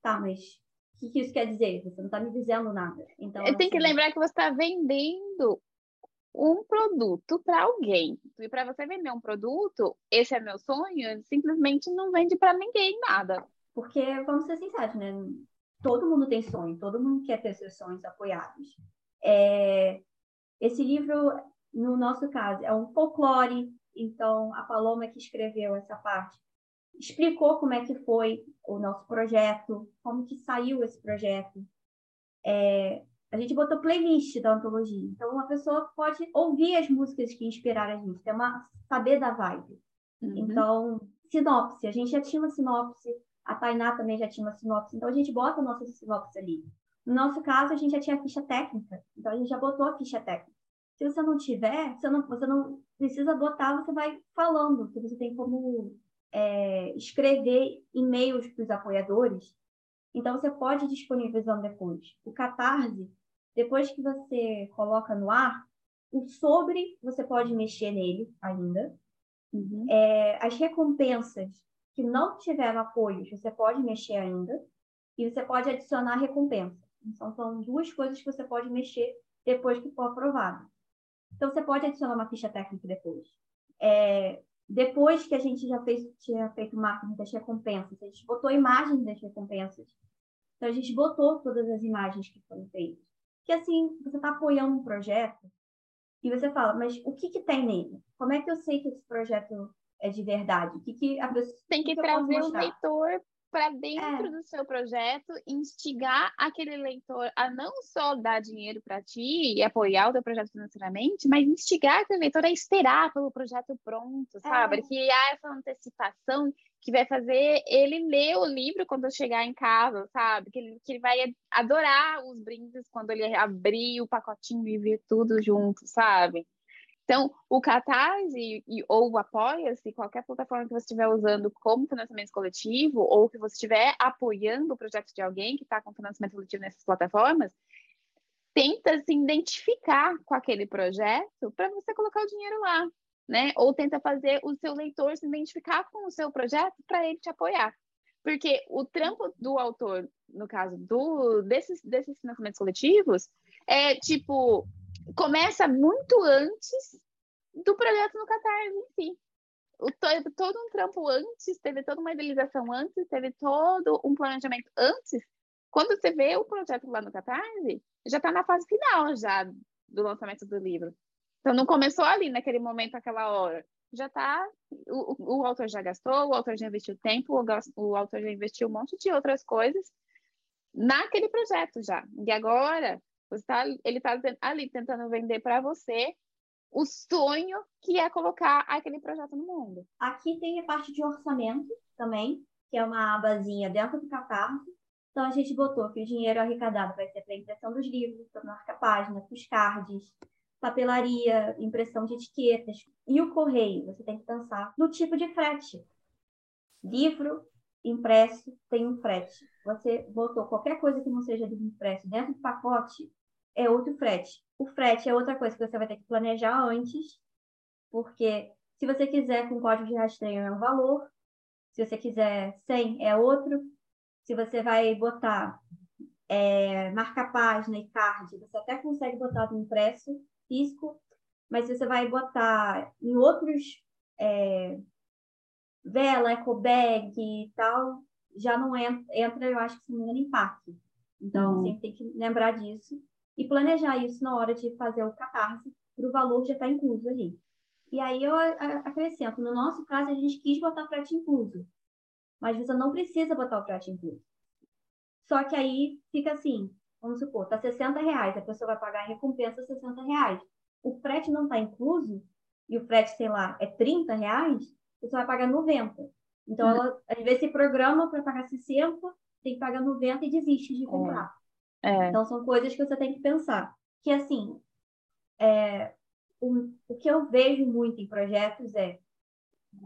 Tá, 0.02 0.18
mas 0.18 0.60
o 0.96 0.98
que, 0.98 1.10
que 1.10 1.20
isso 1.20 1.32
quer 1.32 1.46
dizer? 1.46 1.82
Você 1.84 2.00
não 2.00 2.06
está 2.06 2.18
me 2.18 2.30
dizendo 2.30 2.72
nada. 2.72 3.06
Então, 3.18 3.46
Eu 3.46 3.54
tenho 3.54 3.70
que 3.70 3.76
assim, 3.76 3.86
lembrar 3.86 4.10
que 4.10 4.18
você 4.18 4.30
está 4.30 4.50
vendendo 4.50 5.60
um 6.34 6.64
produto 6.64 7.38
para 7.40 7.64
alguém. 7.64 8.18
E 8.38 8.48
para 8.48 8.64
você 8.64 8.86
vender 8.86 9.10
um 9.10 9.20
produto, 9.20 9.94
esse 10.10 10.34
é 10.34 10.40
meu 10.40 10.58
sonho, 10.58 11.22
simplesmente 11.24 11.90
não 11.90 12.10
vende 12.10 12.36
para 12.36 12.54
ninguém 12.54 12.98
nada. 13.00 13.46
Porque, 13.74 14.02
vamos 14.22 14.46
ser 14.46 14.56
sinceros, 14.56 14.94
né? 14.94 15.12
Todo 15.82 16.08
mundo 16.08 16.26
tem 16.26 16.40
sonho, 16.40 16.78
todo 16.78 17.00
mundo 17.00 17.26
quer 17.26 17.42
ter 17.42 17.52
seus 17.54 17.76
sonhos 17.76 18.02
apoiados. 18.04 18.76
É... 19.22 20.00
Esse 20.58 20.82
livro, 20.82 21.38
no 21.74 21.94
nosso 21.94 22.30
caso, 22.30 22.64
é 22.64 22.74
um 22.74 22.90
folclore. 22.94 23.70
Então, 23.94 24.54
a 24.54 24.62
Paloma 24.62 25.06
que 25.08 25.18
escreveu 25.18 25.76
essa 25.76 25.96
parte 25.96 26.38
explicou 26.98 27.58
como 27.58 27.74
é 27.74 27.84
que 27.84 27.94
foi 27.94 28.44
o 28.66 28.78
nosso 28.78 29.06
projeto, 29.06 29.88
como 30.02 30.24
que 30.24 30.36
saiu 30.36 30.82
esse 30.82 31.00
projeto. 31.00 31.64
É, 32.44 33.02
a 33.30 33.36
gente 33.36 33.54
botou 33.54 33.80
playlist 33.80 34.40
da 34.40 34.54
antologia, 34.54 35.08
então 35.10 35.32
uma 35.32 35.46
pessoa 35.46 35.90
pode 35.96 36.28
ouvir 36.32 36.76
as 36.76 36.88
músicas 36.88 37.34
que 37.34 37.46
inspiraram 37.46 37.94
a 37.94 38.04
gente, 38.04 38.22
ter 38.22 38.32
uma 38.32 38.66
saber 38.88 39.18
da 39.18 39.32
vibe. 39.32 39.80
Uhum. 40.22 40.32
Então, 40.36 41.00
sinopse, 41.30 41.86
a 41.86 41.92
gente 41.92 42.10
já 42.10 42.20
tinha 42.20 42.40
uma 42.40 42.48
sinopse, 42.48 43.10
a 43.44 43.54
Tainá 43.54 43.96
também 43.96 44.16
já 44.16 44.28
tinha 44.28 44.46
uma 44.46 44.54
sinopse, 44.54 44.96
então 44.96 45.08
a 45.08 45.12
gente 45.12 45.32
bota 45.32 45.60
a 45.60 45.64
nossa 45.64 45.84
sinopse 45.86 46.38
ali. 46.38 46.64
No 47.04 47.14
nosso 47.14 47.42
caso, 47.42 47.72
a 47.72 47.76
gente 47.76 47.92
já 47.92 48.00
tinha 48.00 48.16
a 48.16 48.22
ficha 48.22 48.42
técnica, 48.42 49.02
então 49.16 49.32
a 49.32 49.36
gente 49.36 49.48
já 49.48 49.58
botou 49.58 49.86
a 49.86 49.96
ficha 49.96 50.20
técnica. 50.20 50.56
Se 50.96 51.04
você 51.04 51.22
não 51.22 51.36
tiver, 51.36 51.94
você 51.94 52.08
não, 52.08 52.26
você 52.26 52.46
não 52.46 52.80
precisa 52.96 53.34
botar, 53.34 53.76
você 53.76 53.92
vai 53.92 54.18
falando, 54.34 54.88
que 54.90 55.00
você 55.00 55.14
tem 55.16 55.34
como 55.36 55.94
é, 56.36 56.94
escrever 56.94 57.82
e-mails 57.94 58.46
para 58.48 58.62
os 58.62 58.70
apoiadores. 58.70 59.56
Então, 60.14 60.38
você 60.38 60.50
pode 60.50 60.86
disponibilizando 60.86 61.62
depois. 61.62 62.14
O 62.26 62.30
Catarse, 62.30 63.10
depois 63.54 63.90
que 63.90 64.02
você 64.02 64.66
coloca 64.76 65.14
no 65.14 65.30
ar, 65.30 65.66
o 66.12 66.28
sobre, 66.28 66.98
você 67.02 67.24
pode 67.24 67.54
mexer 67.54 67.90
nele 67.90 68.30
ainda. 68.42 68.94
Uhum. 69.50 69.86
É, 69.88 70.44
as 70.44 70.54
recompensas 70.58 71.50
que 71.94 72.02
não 72.02 72.36
tiveram 72.36 72.80
apoios, 72.80 73.30
você 73.30 73.50
pode 73.50 73.82
mexer 73.82 74.16
ainda. 74.16 74.62
e 75.16 75.30
você 75.30 75.42
pode 75.42 75.70
adicionar 75.70 76.16
recompensa. 76.16 76.86
Então, 77.02 77.32
são 77.32 77.62
duas 77.62 77.90
coisas 77.94 78.18
que 78.18 78.30
você 78.30 78.44
pode 78.44 78.68
mexer 78.68 79.10
depois 79.46 79.80
que 79.80 79.90
for 79.92 80.10
aprovado. 80.10 80.66
Então, 81.34 81.50
você 81.50 81.62
pode 81.62 81.86
adicionar 81.86 82.14
uma 82.14 82.28
ficha 82.28 82.50
técnica 82.50 82.86
depois. 82.86 83.26
É, 83.80 84.42
depois 84.68 85.26
que 85.26 85.34
a 85.34 85.38
gente 85.38 85.66
já 85.68 85.82
fez, 85.82 86.02
tinha 86.18 86.50
feito 86.50 86.76
o 86.76 86.80
marketing 86.80 87.14
das 87.14 87.32
recompensas, 87.32 88.02
a 88.02 88.06
gente 88.06 88.26
botou 88.26 88.50
imagens 88.50 89.04
das 89.04 89.20
recompensas. 89.20 89.86
Então, 90.56 90.68
a 90.68 90.72
gente 90.72 90.94
botou 90.94 91.40
todas 91.40 91.68
as 91.68 91.82
imagens 91.82 92.28
que 92.28 92.40
foram 92.48 92.66
feitas. 92.70 93.04
Que 93.44 93.52
assim, 93.52 93.96
você 94.02 94.16
está 94.16 94.30
apoiando 94.30 94.74
um 94.74 94.82
projeto 94.82 95.46
e 96.22 96.30
você 96.30 96.50
fala, 96.50 96.74
mas 96.74 97.00
o 97.04 97.14
que, 97.14 97.30
que 97.30 97.40
tem 97.40 97.64
nele? 97.64 98.02
Como 98.18 98.32
é 98.32 98.42
que 98.42 98.50
eu 98.50 98.56
sei 98.56 98.80
que 98.80 98.88
esse 98.88 99.02
projeto 99.06 99.70
é 100.00 100.08
de 100.08 100.22
verdade? 100.22 100.76
O 100.76 100.80
que, 100.80 100.94
que 100.94 101.20
a 101.20 101.32
pessoa. 101.32 101.56
Tem 101.68 101.84
que, 101.84 101.94
que 101.94 102.00
trazer 102.00 102.40
o 102.42 102.48
leitor 102.48 103.22
para 103.56 103.70
dentro 103.70 104.26
é. 104.26 104.30
do 104.30 104.42
seu 104.42 104.66
projeto, 104.66 105.32
instigar 105.46 106.30
aquele 106.36 106.76
leitor 106.76 107.32
a 107.34 107.50
não 107.50 107.72
só 107.84 108.14
dar 108.14 108.38
dinheiro 108.38 108.82
para 108.84 109.00
ti 109.00 109.54
e 109.54 109.62
apoiar 109.62 110.10
o 110.10 110.12
teu 110.12 110.22
projeto 110.22 110.52
financeiramente, 110.52 111.26
mas 111.26 111.48
instigar 111.48 112.02
aquele 112.02 112.20
leitor 112.20 112.44
a 112.44 112.50
esperar 112.50 113.10
pelo 113.14 113.30
projeto 113.30 113.74
pronto, 113.82 114.38
sabe? 114.40 114.76
É. 114.76 114.82
Criar 114.82 115.32
essa 115.32 115.48
antecipação 115.48 116.52
que 116.82 116.92
vai 116.92 117.06
fazer 117.06 117.62
ele 117.66 118.06
ler 118.06 118.36
o 118.36 118.44
livro 118.44 118.84
quando 118.84 119.10
chegar 119.10 119.42
em 119.46 119.54
casa, 119.54 120.06
sabe? 120.12 120.50
Que 120.50 120.58
ele, 120.58 120.78
que 120.84 120.92
ele 120.92 121.00
vai 121.00 121.16
adorar 121.50 122.26
os 122.26 122.38
brindes 122.38 122.86
quando 122.90 123.10
ele 123.10 123.34
abrir 123.34 124.02
o 124.02 124.06
pacotinho 124.06 124.68
e 124.68 124.76
ver 124.76 125.00
tudo 125.08 125.42
junto, 125.42 125.80
sabe? 125.86 126.46
Então, 127.06 127.32
o 127.48 127.60
Catarse 127.60 128.64
e, 128.66 128.84
ou 128.88 129.12
o 129.12 129.16
Apoia-se, 129.16 129.92
qualquer 129.92 130.24
plataforma 130.24 130.64
que 130.64 130.70
você 130.70 130.78
estiver 130.78 131.06
usando 131.06 131.52
como 131.52 131.86
financiamento 131.86 132.32
coletivo, 132.32 132.98
ou 132.98 133.30
que 133.30 133.38
você 133.38 133.54
estiver 133.54 133.94
apoiando 133.96 134.74
o 134.74 134.76
projeto 134.76 135.14
de 135.14 135.22
alguém 135.22 135.56
que 135.56 135.62
está 135.62 135.80
com 135.80 135.94
financiamento 135.94 136.32
coletivo 136.32 136.62
nessas 136.62 136.84
plataformas, 136.84 137.52
tenta 138.52 138.98
se 138.98 139.14
identificar 139.14 140.18
com 140.24 140.34
aquele 140.34 140.66
projeto 140.66 141.52
para 141.54 141.70
você 141.70 141.94
colocar 141.94 142.22
o 142.22 142.26
dinheiro 142.26 142.60
lá, 142.60 142.88
né? 143.28 143.52
Ou 143.56 143.72
tenta 143.72 144.00
fazer 144.00 144.40
o 144.42 144.56
seu 144.56 144.74
leitor 144.74 145.16
se 145.16 145.26
identificar 145.26 145.84
com 145.92 146.08
o 146.08 146.10
seu 146.10 146.32
projeto 146.32 146.74
para 146.88 147.06
ele 147.06 147.20
te 147.20 147.30
apoiar. 147.30 147.72
Porque 148.24 148.60
o 148.68 148.84
trampo 148.84 149.32
do 149.38 149.60
autor, 149.60 150.10
no 150.28 150.48
caso 150.48 150.76
do, 150.76 151.42
desses, 151.42 151.80
desses 151.84 152.18
financiamentos 152.18 152.58
coletivos, 152.58 153.28
é 153.64 153.94
tipo 153.94 154.66
começa 155.14 155.68
muito 155.68 156.20
antes 156.22 157.00
do 157.54 157.76
projeto 157.76 158.18
no 158.18 158.26
Catarse 158.26 158.76
em 158.76 158.86
si. 158.94 159.18
Teve 160.00 160.30
todo 160.30 160.58
um 160.58 160.70
trampo 160.70 161.08
antes, 161.08 161.58
teve 161.58 161.82
toda 161.82 162.00
uma 162.00 162.12
idealização 162.12 162.72
antes, 162.72 163.06
teve 163.08 163.32
todo 163.32 164.00
um 164.04 164.14
planejamento 164.14 164.70
antes. 164.76 165.22
Quando 165.70 165.88
você 165.88 166.12
vê 166.12 166.36
o 166.36 166.44
projeto 166.44 166.88
lá 166.88 167.02
no 167.02 167.12
Catarse, 167.12 167.82
já 168.06 168.16
está 168.16 168.32
na 168.32 168.44
fase 168.44 168.66
final 168.66 169.14
já 169.16 169.44
do 169.88 170.02
lançamento 170.02 170.46
do 170.46 170.58
livro. 170.58 170.94
Então 171.40 171.54
não 171.54 171.66
começou 171.66 172.04
ali 172.04 172.30
naquele 172.30 172.58
momento, 172.58 172.94
aquela 172.94 173.30
hora. 173.30 173.64
Já 173.92 174.06
está, 174.06 174.46
o, 174.88 175.38
o, 175.38 175.46
autor 175.46 175.68
já 175.68 175.80
gastou, 175.80 176.28
o 176.28 176.34
autor 176.34 176.56
já 176.56 176.66
investiu 176.66 176.96
tempo, 176.98 177.38
o, 177.38 177.44
o 177.76 177.96
autor 177.96 178.20
já 178.20 178.30
investiu 178.30 178.68
um 178.68 178.72
monte 178.72 178.96
de 178.98 179.12
outras 179.12 179.44
coisas 179.44 179.92
naquele 180.74 181.28
projeto 181.28 181.82
já. 181.82 182.04
E 182.26 182.30
agora 182.30 183.00
você 183.30 183.44
tá, 183.44 183.66
ele 183.84 183.98
está 183.98 184.20
ali 184.40 184.70
tentando 184.70 185.08
vender 185.08 185.40
para 185.40 185.60
você 185.60 186.14
o 186.70 186.84
sonho 186.84 187.58
que 187.80 187.98
é 187.98 188.10
colocar 188.10 188.60
aquele 188.68 189.00
projeto 189.00 189.34
no 189.36 189.46
mundo. 189.46 189.86
Aqui 189.98 190.38
tem 190.38 190.60
a 190.60 190.64
parte 190.64 190.92
de 190.92 191.02
orçamento 191.04 191.68
também, 191.96 192.44
que 192.70 192.76
é 192.76 192.84
uma 192.84 193.16
abazinha 193.16 193.70
dentro 193.70 194.00
do 194.00 194.08
Catarse. 194.08 194.70
Então 195.10 195.24
a 195.24 195.30
gente 195.30 195.54
botou 195.54 195.90
que 195.90 196.02
o 196.02 196.04
dinheiro 196.04 196.40
arrecadado 196.40 196.94
vai 196.94 197.08
ser 197.08 197.22
para 197.22 197.34
impressão 197.34 197.72
dos 197.72 197.86
livros, 197.86 198.28
para 198.30 198.44
marca-página, 198.44 199.20
para 199.20 199.34
os 199.34 199.46
cards, 199.46 200.12
papelaria, 200.60 201.56
impressão 201.58 202.04
de 202.04 202.14
etiquetas. 202.14 202.76
E 203.06 203.20
o 203.20 203.32
correio, 203.32 203.86
você 203.86 204.02
tem 204.04 204.18
que 204.18 204.26
pensar 204.26 204.74
no 204.76 204.90
tipo 204.90 205.16
de 205.16 205.32
frete. 205.32 205.82
Livro 206.84 207.46
impresso 207.90 208.56
tem 208.70 208.86
um 208.86 209.00
frete. 209.00 209.44
Você 209.64 210.06
botou 210.10 210.46
qualquer 210.46 210.80
coisa 210.80 211.00
que 211.00 211.10
não 211.10 211.22
seja 211.22 211.46
livro 211.46 211.64
impresso 211.64 212.08
dentro 212.08 212.34
do 212.34 212.40
pacote, 212.40 213.10
é 213.54 213.68
outro 213.68 213.96
frete. 213.96 214.44
O 214.58 214.66
frete 214.66 215.08
é 215.08 215.14
outra 215.14 215.36
coisa 215.36 215.56
que 215.56 215.66
você 215.66 215.78
vai 215.78 215.86
ter 215.86 215.96
que 215.96 216.04
planejar 216.04 216.58
antes, 216.62 217.18
porque 217.90 218.52
se 218.78 218.86
você 218.86 219.06
quiser 219.06 219.48
com 219.48 219.60
código 219.60 219.88
de 219.88 219.94
rastreio 219.94 220.40
é 220.40 220.50
um 220.50 220.58
valor, 220.58 221.08
se 221.72 221.84
você 221.84 221.98
quiser 221.98 222.58
sem 222.66 223.06
é 223.06 223.14
outro. 223.14 223.62
Se 224.24 224.34
você 224.34 224.62
vai 224.62 224.94
botar 224.94 225.60
é, 226.28 226.90
marca-página 226.92 227.78
e 227.78 227.86
card, 227.88 228.36
você 228.38 228.56
até 228.56 228.78
consegue 228.78 229.18
botar 229.18 229.52
no 229.52 229.60
impresso 229.60 230.10
físico, 230.48 231.00
mas 231.48 231.66
se 231.66 231.76
você 231.76 231.86
vai 231.86 232.08
botar 232.08 232.92
em 233.00 233.14
outros 233.14 233.62
é, 234.18 234.80
vela, 235.86 236.32
ecobag 236.32 237.12
e 237.16 237.52
tal, 237.54 238.02
já 238.36 238.58
não 238.58 238.76
entra, 238.76 239.04
entra, 239.10 239.46
eu 239.46 239.58
acho 239.58 239.78
que 239.78 239.86
se 239.86 239.92
não 239.92 240.04
engano, 240.04 240.18
em. 240.18 240.76
Então, 241.20 241.62
uhum. 241.62 241.78
tem 241.80 241.94
que 241.94 242.04
lembrar 242.14 242.52
disso 242.52 243.00
e 243.36 243.46
planejar 243.46 243.96
isso 243.96 244.22
na 244.22 244.36
hora 244.36 244.54
de 244.54 244.76
fazer 244.76 245.04
o 245.04 245.12
catarse 245.12 245.72
para 245.96 246.08
o 246.08 246.12
valor 246.12 246.44
já 246.44 246.52
estar 246.54 246.66
tá 246.66 246.70
incluso 246.70 247.08
ali. 247.08 247.38
E 247.90 248.00
aí 248.00 248.22
eu 248.22 248.34
acrescento, 248.34 249.40
no 249.40 249.54
nosso 249.54 249.84
caso, 249.86 250.10
a 250.10 250.14
gente 250.14 250.38
quis 250.40 250.60
botar 250.60 250.88
frete 250.88 251.14
incluso, 251.14 251.64
mas 252.40 252.56
você 252.56 252.74
não 252.74 252.90
precisa 252.90 253.34
botar 253.34 253.60
o 253.60 253.64
frete 253.64 253.90
incluso. 253.90 254.22
Só 255.26 255.42
que 255.44 255.54
aí 255.56 256.00
fica 256.10 256.32
assim, 256.32 256.70
vamos 257.00 257.20
supor, 257.20 257.46
tá 257.46 257.58
60 257.58 258.00
reais, 258.00 258.36
a 258.36 258.42
pessoa 258.42 258.72
vai 258.72 258.80
pagar 258.80 259.04
a 259.04 259.06
recompensa 259.06 259.64
60 259.64 260.02
reais. 260.02 260.40
O 260.82 260.98
frete 261.00 261.30
não 261.30 261.44
está 261.44 261.58
incluso, 261.58 262.22
e 262.68 262.76
o 262.76 262.86
frete, 262.86 263.16
sei 263.16 263.28
lá, 263.28 263.56
é 263.60 263.66
30 263.66 264.14
reais, 264.14 264.76
você 265.00 265.12
vai 265.12 265.26
pagar 265.26 265.46
90. 265.48 266.08
Então, 266.48 266.68
uhum. 266.68 266.74
ela, 266.74 267.02
às 267.08 267.24
vezes, 267.24 267.40
se 267.40 267.48
programa 267.48 268.10
para 268.10 268.22
pagar 268.22 268.48
60, 268.48 268.98
tem 269.42 269.54
que 269.54 269.60
pagar 269.60 269.80
90 269.80 270.24
e 270.24 270.30
desiste 270.30 270.76
de 270.76 270.84
comprar. 270.84 271.34
É. 271.82 272.08
Então, 272.08 272.24
são 272.24 272.44
coisas 272.44 272.74
que 272.74 272.84
você 272.84 272.96
tem 272.96 273.14
que 273.14 273.20
pensar. 273.20 273.74
Que, 274.02 274.10
assim, 274.10 274.60
é, 275.38 275.94
o, 276.40 276.70
o 276.88 276.96
que 276.96 277.08
eu 277.08 277.26
vejo 277.26 277.66
muito 277.66 278.00
em 278.00 278.06
projetos 278.06 278.74
é 278.74 278.98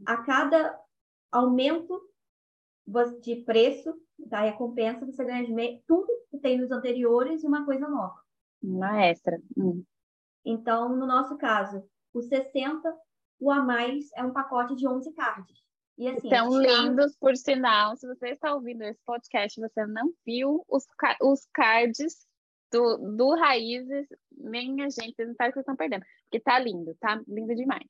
a 0.07 0.19
cada 0.19 0.79
aumento 1.33 2.01
de 3.21 3.37
preço 3.37 3.95
da 4.19 4.41
recompensa, 4.41 5.07
você 5.07 5.25
ganha 5.25 5.81
tudo 5.87 6.09
que 6.31 6.39
tem 6.39 6.59
nos 6.59 6.71
anteriores 6.71 7.43
e 7.43 7.47
uma 7.47 7.65
coisa 7.65 7.89
nova. 7.89 8.21
Uma 8.63 9.07
extra. 9.07 9.41
Hum. 9.57 9.85
Então, 10.45 10.95
no 10.97 11.07
nosso 11.07 11.37
caso, 11.37 11.85
o 12.13 12.21
60, 12.21 12.95
o 13.41 13.51
a 13.51 13.63
mais 13.63 14.11
é 14.15 14.23
um 14.23 14.33
pacote 14.33 14.77
de 14.77 14.87
11 14.87 15.13
cards. 15.15 15.59
E, 15.99 16.09
assim, 16.09 16.29
Estão 16.29 16.59
lindos, 16.59 17.17
por 17.17 17.37
sinal. 17.37 17.97
Se 17.97 18.07
você 18.07 18.31
está 18.31 18.55
ouvindo 18.55 18.83
esse 18.83 19.01
podcast 19.05 19.61
você 19.61 19.87
não 19.87 20.13
viu 20.25 20.65
os, 20.69 20.87
os 21.21 21.47
cards 21.53 22.27
do, 22.73 22.97
do 23.17 23.35
Raízes, 23.35 24.07
minha 24.31 24.89
gente, 24.89 25.15
vocês 25.15 25.29
não 25.29 25.35
sabem 25.35 25.51
o 25.51 25.53
que 25.53 25.55
vocês 25.55 25.65
estão 25.65 25.77
perdendo. 25.77 26.05
Porque 26.25 26.41
tá 26.41 26.59
lindo, 26.59 26.95
tá 27.01 27.21
lindo 27.27 27.55
demais. 27.55 27.87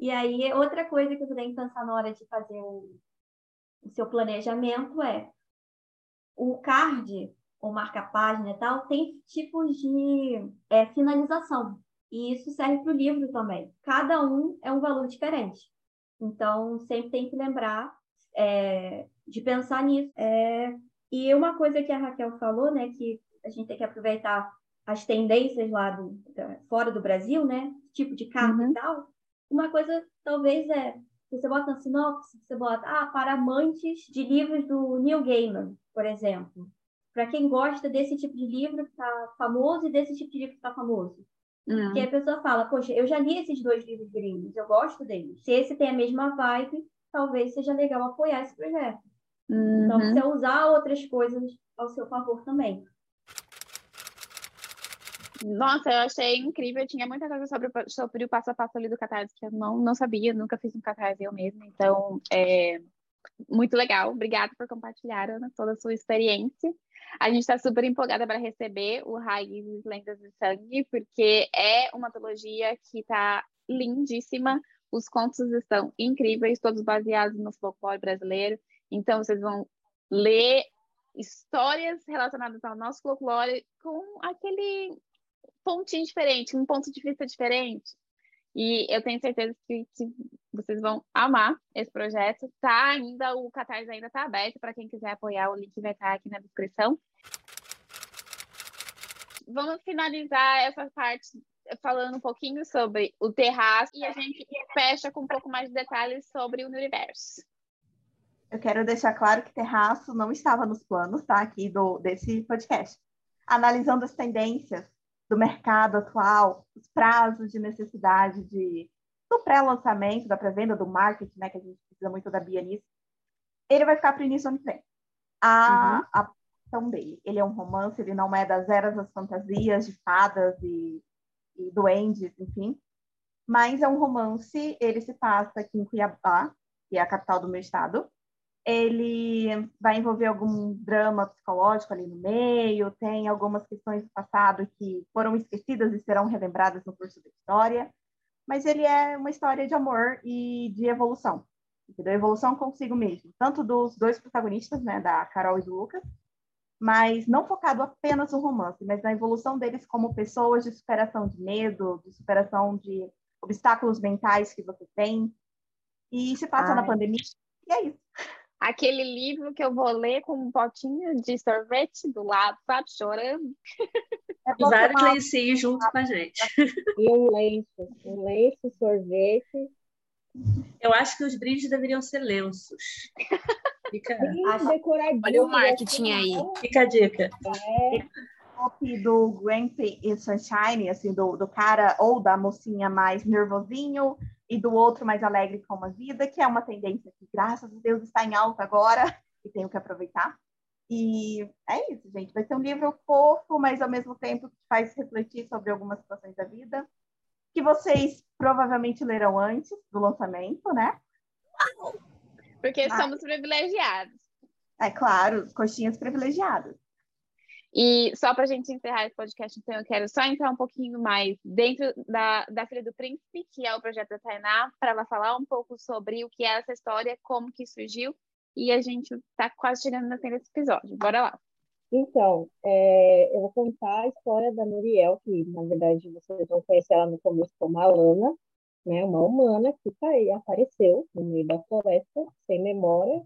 E 0.00 0.10
aí, 0.10 0.52
outra 0.52 0.84
coisa 0.84 1.14
que 1.14 1.26
você 1.26 1.34
tem 1.34 1.50
que 1.50 1.56
pensar 1.56 1.84
na 1.84 1.94
hora 1.94 2.12
de 2.12 2.26
fazer 2.26 2.60
o, 2.60 2.96
o 3.82 3.90
seu 3.90 4.06
planejamento 4.06 5.02
é 5.02 5.30
o 6.36 6.58
card 6.58 7.34
ou 7.60 7.72
marca-página 7.72 8.50
e 8.50 8.58
tal 8.58 8.86
tem 8.86 9.20
tipos 9.26 9.76
de 9.76 10.52
é, 10.70 10.86
finalização. 10.86 11.80
E 12.16 12.32
isso 12.32 12.50
serve 12.52 12.82
para 12.82 12.94
o 12.94 12.96
livro 12.96 13.30
também. 13.30 13.70
Cada 13.82 14.24
um 14.24 14.58
é 14.64 14.72
um 14.72 14.80
valor 14.80 15.06
diferente. 15.06 15.70
Então, 16.18 16.78
sempre 16.78 17.10
tem 17.10 17.28
que 17.28 17.36
lembrar 17.36 17.94
é, 18.34 19.06
de 19.28 19.42
pensar 19.42 19.84
nisso. 19.84 20.10
É, 20.16 20.74
e 21.12 21.34
uma 21.34 21.58
coisa 21.58 21.82
que 21.82 21.92
a 21.92 21.98
Raquel 21.98 22.38
falou, 22.38 22.72
né, 22.72 22.88
que 22.96 23.20
a 23.44 23.50
gente 23.50 23.66
tem 23.66 23.76
que 23.76 23.84
aproveitar 23.84 24.50
as 24.86 25.04
tendências 25.04 25.70
lá 25.70 25.90
do, 25.90 26.18
fora 26.70 26.90
do 26.90 27.02
Brasil, 27.02 27.44
né, 27.44 27.70
tipo 27.92 28.16
de 28.16 28.30
carta 28.30 28.62
uhum. 28.62 28.70
e 28.70 28.72
tal. 28.72 29.08
Uma 29.50 29.68
coisa, 29.70 30.02
talvez, 30.24 30.66
é 30.70 30.98
você 31.30 31.46
bota 31.46 31.72
na 31.72 31.80
sinopse, 31.80 32.40
você 32.40 32.56
bota, 32.56 32.86
ah, 32.86 33.08
para 33.08 33.34
amantes 33.34 34.06
de 34.10 34.22
livros 34.22 34.66
do 34.66 34.98
Neil 35.00 35.22
Gaiman, 35.22 35.76
por 35.92 36.06
exemplo. 36.06 36.66
Para 37.12 37.26
quem 37.26 37.46
gosta 37.46 37.90
desse 37.90 38.16
tipo 38.16 38.34
de 38.34 38.46
livro 38.46 38.86
que 38.86 38.92
está 38.92 39.34
famoso 39.36 39.86
e 39.86 39.92
desse 39.92 40.16
tipo 40.16 40.30
de 40.30 40.38
livro 40.38 40.52
que 40.52 40.58
está 40.58 40.72
famoso. 40.72 41.26
Uhum. 41.66 41.92
Que 41.92 42.00
a 42.00 42.08
pessoa 42.08 42.40
fala, 42.42 42.66
poxa, 42.66 42.92
eu 42.92 43.06
já 43.06 43.18
li 43.18 43.38
esses 43.38 43.62
dois 43.62 43.84
livros 43.84 44.10
gringos, 44.10 44.56
eu 44.56 44.66
gosto 44.66 45.04
deles. 45.04 45.42
Se 45.42 45.52
esse 45.52 45.74
tem 45.74 45.90
a 45.90 45.92
mesma 45.92 46.36
vibe, 46.36 46.84
talvez 47.10 47.54
seja 47.54 47.72
legal 47.72 48.02
apoiar 48.04 48.42
esse 48.42 48.54
projeto. 48.54 49.00
Uhum. 49.48 49.84
Então, 49.84 50.00
você 50.00 50.24
usar 50.24 50.66
outras 50.66 51.04
coisas 51.06 51.42
ao 51.76 51.88
seu 51.88 52.06
favor 52.06 52.42
também. 52.44 52.84
Nossa, 55.44 55.90
eu 55.90 55.98
achei 55.98 56.36
incrível. 56.36 56.82
Eu 56.82 56.88
tinha 56.88 57.06
muita 57.06 57.28
coisa 57.28 57.46
sobre, 57.46 57.70
sobre 57.88 58.24
o 58.24 58.28
passo 58.28 58.50
a 58.50 58.54
passo 58.54 58.78
ali 58.78 58.88
do 58.88 58.96
Catarse 58.96 59.34
que 59.34 59.46
eu 59.46 59.50
não, 59.50 59.78
não 59.78 59.94
sabia, 59.94 60.32
nunca 60.32 60.56
fiz 60.56 60.74
um 60.74 60.80
Catarse 60.80 61.22
eu 61.22 61.32
mesma. 61.32 61.66
Então, 61.66 62.20
é, 62.32 62.80
muito 63.48 63.76
legal. 63.76 64.10
Obrigada 64.12 64.52
por 64.56 64.66
compartilhar, 64.66 65.30
Ana, 65.30 65.50
toda 65.56 65.72
a 65.72 65.76
sua 65.76 65.94
experiência. 65.94 66.72
A 67.20 67.28
gente 67.30 67.40
está 67.40 67.58
super 67.58 67.84
empolgada 67.84 68.26
para 68.26 68.38
receber 68.38 69.02
o 69.06 69.18
Raízes 69.18 69.84
Lendas 69.84 70.18
de 70.18 70.30
Sangue, 70.38 70.86
porque 70.90 71.48
é 71.54 71.90
uma 71.94 72.08
antologia 72.08 72.76
que 72.90 73.00
está 73.00 73.44
lindíssima. 73.68 74.60
Os 74.90 75.08
contos 75.08 75.50
estão 75.52 75.92
incríveis, 75.98 76.60
todos 76.60 76.82
baseados 76.82 77.38
no 77.38 77.52
folclore 77.52 77.98
brasileiro. 77.98 78.58
Então, 78.90 79.22
vocês 79.22 79.40
vão 79.40 79.66
ler 80.10 80.62
histórias 81.14 82.02
relacionadas 82.06 82.62
ao 82.62 82.76
nosso 82.76 83.00
folclore 83.02 83.66
com 83.82 84.18
aquele 84.22 84.98
pontinho 85.64 86.04
diferente, 86.04 86.56
um 86.56 86.66
ponto 86.66 86.92
de 86.92 87.00
vista 87.02 87.26
diferente. 87.26 87.92
E 88.54 88.86
eu 88.94 89.02
tenho 89.02 89.20
certeza 89.20 89.54
que, 89.66 89.86
que 89.94 90.04
vocês 90.56 90.80
vão 90.80 91.04
amar 91.14 91.56
esse 91.74 91.90
projeto. 91.90 92.50
Tá 92.60 92.90
ainda, 92.90 93.34
o 93.34 93.50
Catarse 93.50 93.90
ainda 93.90 94.06
está 94.08 94.22
aberto 94.22 94.58
para 94.58 94.74
quem 94.74 94.88
quiser 94.88 95.10
apoiar, 95.10 95.50
o 95.50 95.56
link 95.56 95.72
vai 95.80 95.92
estar 95.92 96.14
aqui 96.14 96.28
na 96.28 96.38
descrição. 96.38 96.98
Vamos 99.46 99.80
finalizar 99.84 100.64
essa 100.64 100.90
parte 100.94 101.40
falando 101.80 102.16
um 102.16 102.20
pouquinho 102.20 102.64
sobre 102.64 103.14
o 103.20 103.32
terraço 103.32 103.92
e 103.94 104.04
a 104.04 104.12
gente 104.12 104.46
fecha 104.72 105.10
com 105.12 105.22
um 105.22 105.26
pouco 105.26 105.48
mais 105.48 105.68
de 105.68 105.74
detalhes 105.74 106.26
sobre 106.30 106.64
o 106.64 106.68
universo. 106.68 107.42
Eu 108.50 108.58
quero 108.58 108.84
deixar 108.84 109.12
claro 109.12 109.42
que 109.42 109.52
terraço 109.52 110.14
não 110.14 110.30
estava 110.30 110.64
nos 110.64 110.82
planos, 110.82 111.22
tá? 111.22 111.40
Aqui 111.40 111.68
do, 111.68 111.98
desse 111.98 112.42
podcast. 112.42 112.98
Analisando 113.46 114.04
as 114.04 114.14
tendências 114.14 114.84
do 115.28 115.36
mercado 115.36 115.96
atual, 115.96 116.66
os 116.74 116.88
prazos 116.88 117.50
de 117.50 117.58
necessidade 117.58 118.42
de, 118.44 118.88
do 119.30 119.40
pré-lançamento, 119.40 120.28
da 120.28 120.36
pré-venda, 120.36 120.76
do 120.76 120.86
marketing, 120.86 121.38
né? 121.38 121.50
Que 121.50 121.58
a 121.58 121.60
gente 121.60 121.78
precisa 121.88 122.10
muito 122.10 122.30
da 122.30 122.40
Bia 122.40 122.62
nisso. 122.62 122.84
Ele 123.68 123.84
vai 123.84 123.96
ficar 123.96 124.12
para 124.12 124.22
o 124.22 124.26
início 124.26 124.48
do 124.48 124.54
ano 124.54 124.58
que 124.58 124.64
vem. 124.64 124.82
A, 125.42 125.98
uhum. 125.98 126.20
a 126.20 126.30
questão 126.62 126.90
dele, 126.90 127.20
ele 127.24 127.38
é 127.38 127.44
um 127.44 127.52
romance, 127.52 128.00
ele 128.00 128.14
não 128.14 128.34
é 128.34 128.44
das 128.44 128.68
eras 128.68 128.94
das 128.94 129.10
fantasias 129.12 129.86
de 129.86 129.92
fadas 130.02 130.56
e, 130.62 131.02
e 131.56 131.70
duendes, 131.72 132.32
enfim. 132.38 132.78
Mas 133.46 133.82
é 133.82 133.88
um 133.88 133.98
romance, 133.98 134.76
ele 134.80 135.00
se 135.00 135.14
passa 135.14 135.60
aqui 135.60 135.78
em 135.78 135.84
Cuiabá, 135.84 136.52
que 136.88 136.96
é 136.96 137.00
a 137.00 137.06
capital 137.06 137.40
do 137.40 137.48
meu 137.48 137.60
estado 137.60 138.08
ele 138.66 139.70
vai 139.80 139.96
envolver 139.96 140.26
algum 140.26 140.74
drama 140.74 141.28
psicológico 141.28 141.94
ali 141.94 142.04
no 142.04 142.16
meio, 142.16 142.90
tem 142.98 143.28
algumas 143.28 143.64
questões 143.64 144.02
do 144.02 144.10
passado 144.10 144.68
que 144.76 145.06
foram 145.12 145.36
esquecidas 145.36 145.94
e 145.94 146.02
serão 146.02 146.26
relembradas 146.26 146.84
no 146.84 146.96
curso 146.96 147.22
da 147.22 147.30
história, 147.30 147.88
mas 148.46 148.64
ele 148.64 148.84
é 148.84 149.16
uma 149.16 149.30
história 149.30 149.66
de 149.66 149.74
amor 149.74 150.20
e 150.24 150.72
de 150.74 150.86
evolução, 150.86 151.44
entendeu? 151.88 152.14
Evolução 152.14 152.54
consigo 152.54 152.94
mesmo, 152.94 153.32
tanto 153.38 153.64
dos 153.64 153.96
dois 153.96 154.18
protagonistas, 154.18 154.82
né, 154.82 155.00
da 155.00 155.24
Carol 155.26 155.58
e 155.58 155.62
do 155.62 155.74
Lucas, 155.74 156.02
mas 156.78 157.26
não 157.26 157.46
focado 157.46 157.82
apenas 157.82 158.32
no 158.32 158.40
romance, 158.40 158.84
mas 158.84 159.02
na 159.02 159.12
evolução 159.12 159.58
deles 159.58 159.86
como 159.86 160.14
pessoas 160.14 160.64
de 160.64 160.72
superação 160.72 161.26
de 161.26 161.40
medo, 161.40 162.00
de 162.04 162.12
superação 162.12 162.76
de 162.76 163.10
obstáculos 163.42 163.98
mentais 163.98 164.52
que 164.52 164.62
você 164.62 164.86
tem, 164.94 165.34
e 166.12 166.36
se 166.36 166.46
passa 166.46 166.70
Ai. 166.70 166.76
na 166.76 166.86
pandemia, 166.86 167.20
e 167.66 167.72
é 167.72 167.82
isso 167.82 168.06
aquele 168.60 169.04
livro 169.04 169.52
que 169.52 169.62
eu 169.62 169.74
vou 169.74 169.90
ler 169.92 170.20
com 170.22 170.34
um 170.34 170.50
potinho 170.50 171.20
de 171.20 171.38
sorvete 171.38 172.10
do 172.12 172.22
lado, 172.22 172.58
sabe? 172.66 172.90
Chorando. 172.90 173.54
É 174.46 174.52
e 174.58 174.62
vários 174.62 175.02
lencinhos 175.02 175.60
junto 175.60 175.90
com 175.90 175.98
a 175.98 176.04
gente. 176.04 176.40
E 176.98 177.10
um 177.10 177.34
lenço, 177.34 177.88
um 178.04 178.24
lenço, 178.24 178.72
sorvete. 178.78 179.70
Eu 180.80 180.92
acho 180.92 181.16
que 181.16 181.24
os 181.24 181.38
brindes 181.38 181.68
deveriam 181.68 182.00
ser 182.00 182.20
lenços. 182.20 183.10
Fica... 183.90 184.18
Olha 185.24 185.42
o 185.42 185.48
marketing 185.48 186.12
aí. 186.12 186.32
Fica 186.60 186.80
a 186.80 186.84
dica. 186.84 187.30
É 187.44 188.26
do 189.02 189.28
Grumpy 189.28 189.98
e 190.02 190.16
Sunshine, 190.16 190.88
assim, 190.88 191.12
do, 191.12 191.36
do 191.36 191.46
cara 191.46 191.94
ou 191.98 192.20
da 192.20 192.36
mocinha 192.36 192.88
mais 192.88 193.24
nervosinho, 193.24 194.16
e 194.48 194.60
do 194.60 194.72
outro 194.72 195.04
mais 195.04 195.22
alegre 195.22 195.62
com 195.66 195.84
a 195.84 195.88
vida, 195.88 196.26
que 196.26 196.40
é 196.40 196.46
uma 196.46 196.62
tendência 196.62 197.12
que, 197.18 197.28
graças 197.32 197.72
a 197.72 197.80
Deus, 197.80 198.02
está 198.02 198.24
em 198.24 198.34
alta 198.34 198.62
agora 198.62 199.02
e 199.44 199.48
tenho 199.48 199.68
que 199.68 199.76
aproveitar. 199.76 200.38
E 200.88 201.42
é 201.68 201.92
isso, 201.92 202.08
gente. 202.10 202.32
Vai 202.32 202.44
ser 202.44 202.54
um 202.54 202.60
livro 202.60 202.96
fofo, 203.04 203.58
mas 203.58 203.82
ao 203.82 203.90
mesmo 203.90 204.14
tempo 204.14 204.48
que 204.48 204.56
faz 204.68 204.94
refletir 204.94 205.48
sobre 205.48 205.70
algumas 205.70 205.98
situações 205.98 206.36
da 206.36 206.44
vida, 206.44 206.88
que 207.52 207.62
vocês 207.62 208.24
provavelmente 208.38 209.04
lerão 209.04 209.38
antes 209.38 209.70
do 209.90 209.98
lançamento, 209.98 210.72
né? 210.72 211.00
Porque 212.60 212.86
mas... 212.86 213.02
somos 213.02 213.20
privilegiados. 213.20 214.14
É 214.80 214.90
claro, 214.90 215.52
coxinhas 215.54 215.96
privilegiadas. 215.96 216.76
E 217.78 218.16
só 218.16 218.34
para 218.34 218.44
a 218.44 218.46
gente 218.46 218.72
encerrar 218.72 219.04
esse 219.04 219.14
podcast, 219.14 219.60
então, 219.60 219.74
eu 219.74 219.84
quero 219.84 220.08
só 220.08 220.22
entrar 220.22 220.50
um 220.50 220.56
pouquinho 220.56 220.98
mais 220.98 221.36
dentro 221.44 221.92
da, 222.08 222.46
da 222.46 222.66
Filha 222.66 222.82
do 222.82 222.94
Príncipe, 222.94 223.46
que 223.52 223.66
é 223.66 223.76
o 223.76 223.82
projeto 223.82 224.08
da 224.08 224.18
Tainá, 224.18 224.72
para 224.80 224.92
ela 224.92 225.04
falar 225.04 225.36
um 225.36 225.44
pouco 225.44 225.78
sobre 225.78 226.24
o 226.24 226.30
que 226.30 226.42
é 226.42 226.58
essa 226.58 226.72
história, 226.72 227.18
como 227.22 227.52
que 227.52 227.66
surgiu, 227.66 228.16
e 228.56 228.72
a 228.72 228.80
gente 228.80 229.14
está 229.14 229.50
quase 229.50 229.82
chegando 229.82 230.08
no 230.08 230.18
fim 230.18 230.30
desse 230.30 230.48
episódio. 230.48 230.96
Bora 230.96 231.20
lá. 231.20 231.38
Então, 231.92 232.48
é, 232.64 233.36
eu 233.36 233.42
vou 233.42 233.52
contar 233.52 234.00
a 234.00 234.08
história 234.08 234.50
da 234.54 234.64
Muriel, 234.64 235.20
que 235.22 235.44
na 235.44 235.62
verdade 235.64 236.10
vocês 236.10 236.48
vão 236.48 236.62
conhecer 236.62 236.94
ela 236.94 237.06
no 237.06 237.18
começo 237.18 237.52
como 237.58 237.78
a 237.78 237.86
Lana, 237.88 238.34
né, 238.86 239.04
uma 239.04 239.20
humana 239.20 239.74
que 239.82 239.90
tá 240.00 240.08
aí, 240.08 240.30
apareceu 240.30 241.06
no 241.14 241.24
meio 241.24 241.46
da 241.46 241.62
floresta, 241.64 242.24
sem 242.46 242.62
memória, 242.62 243.22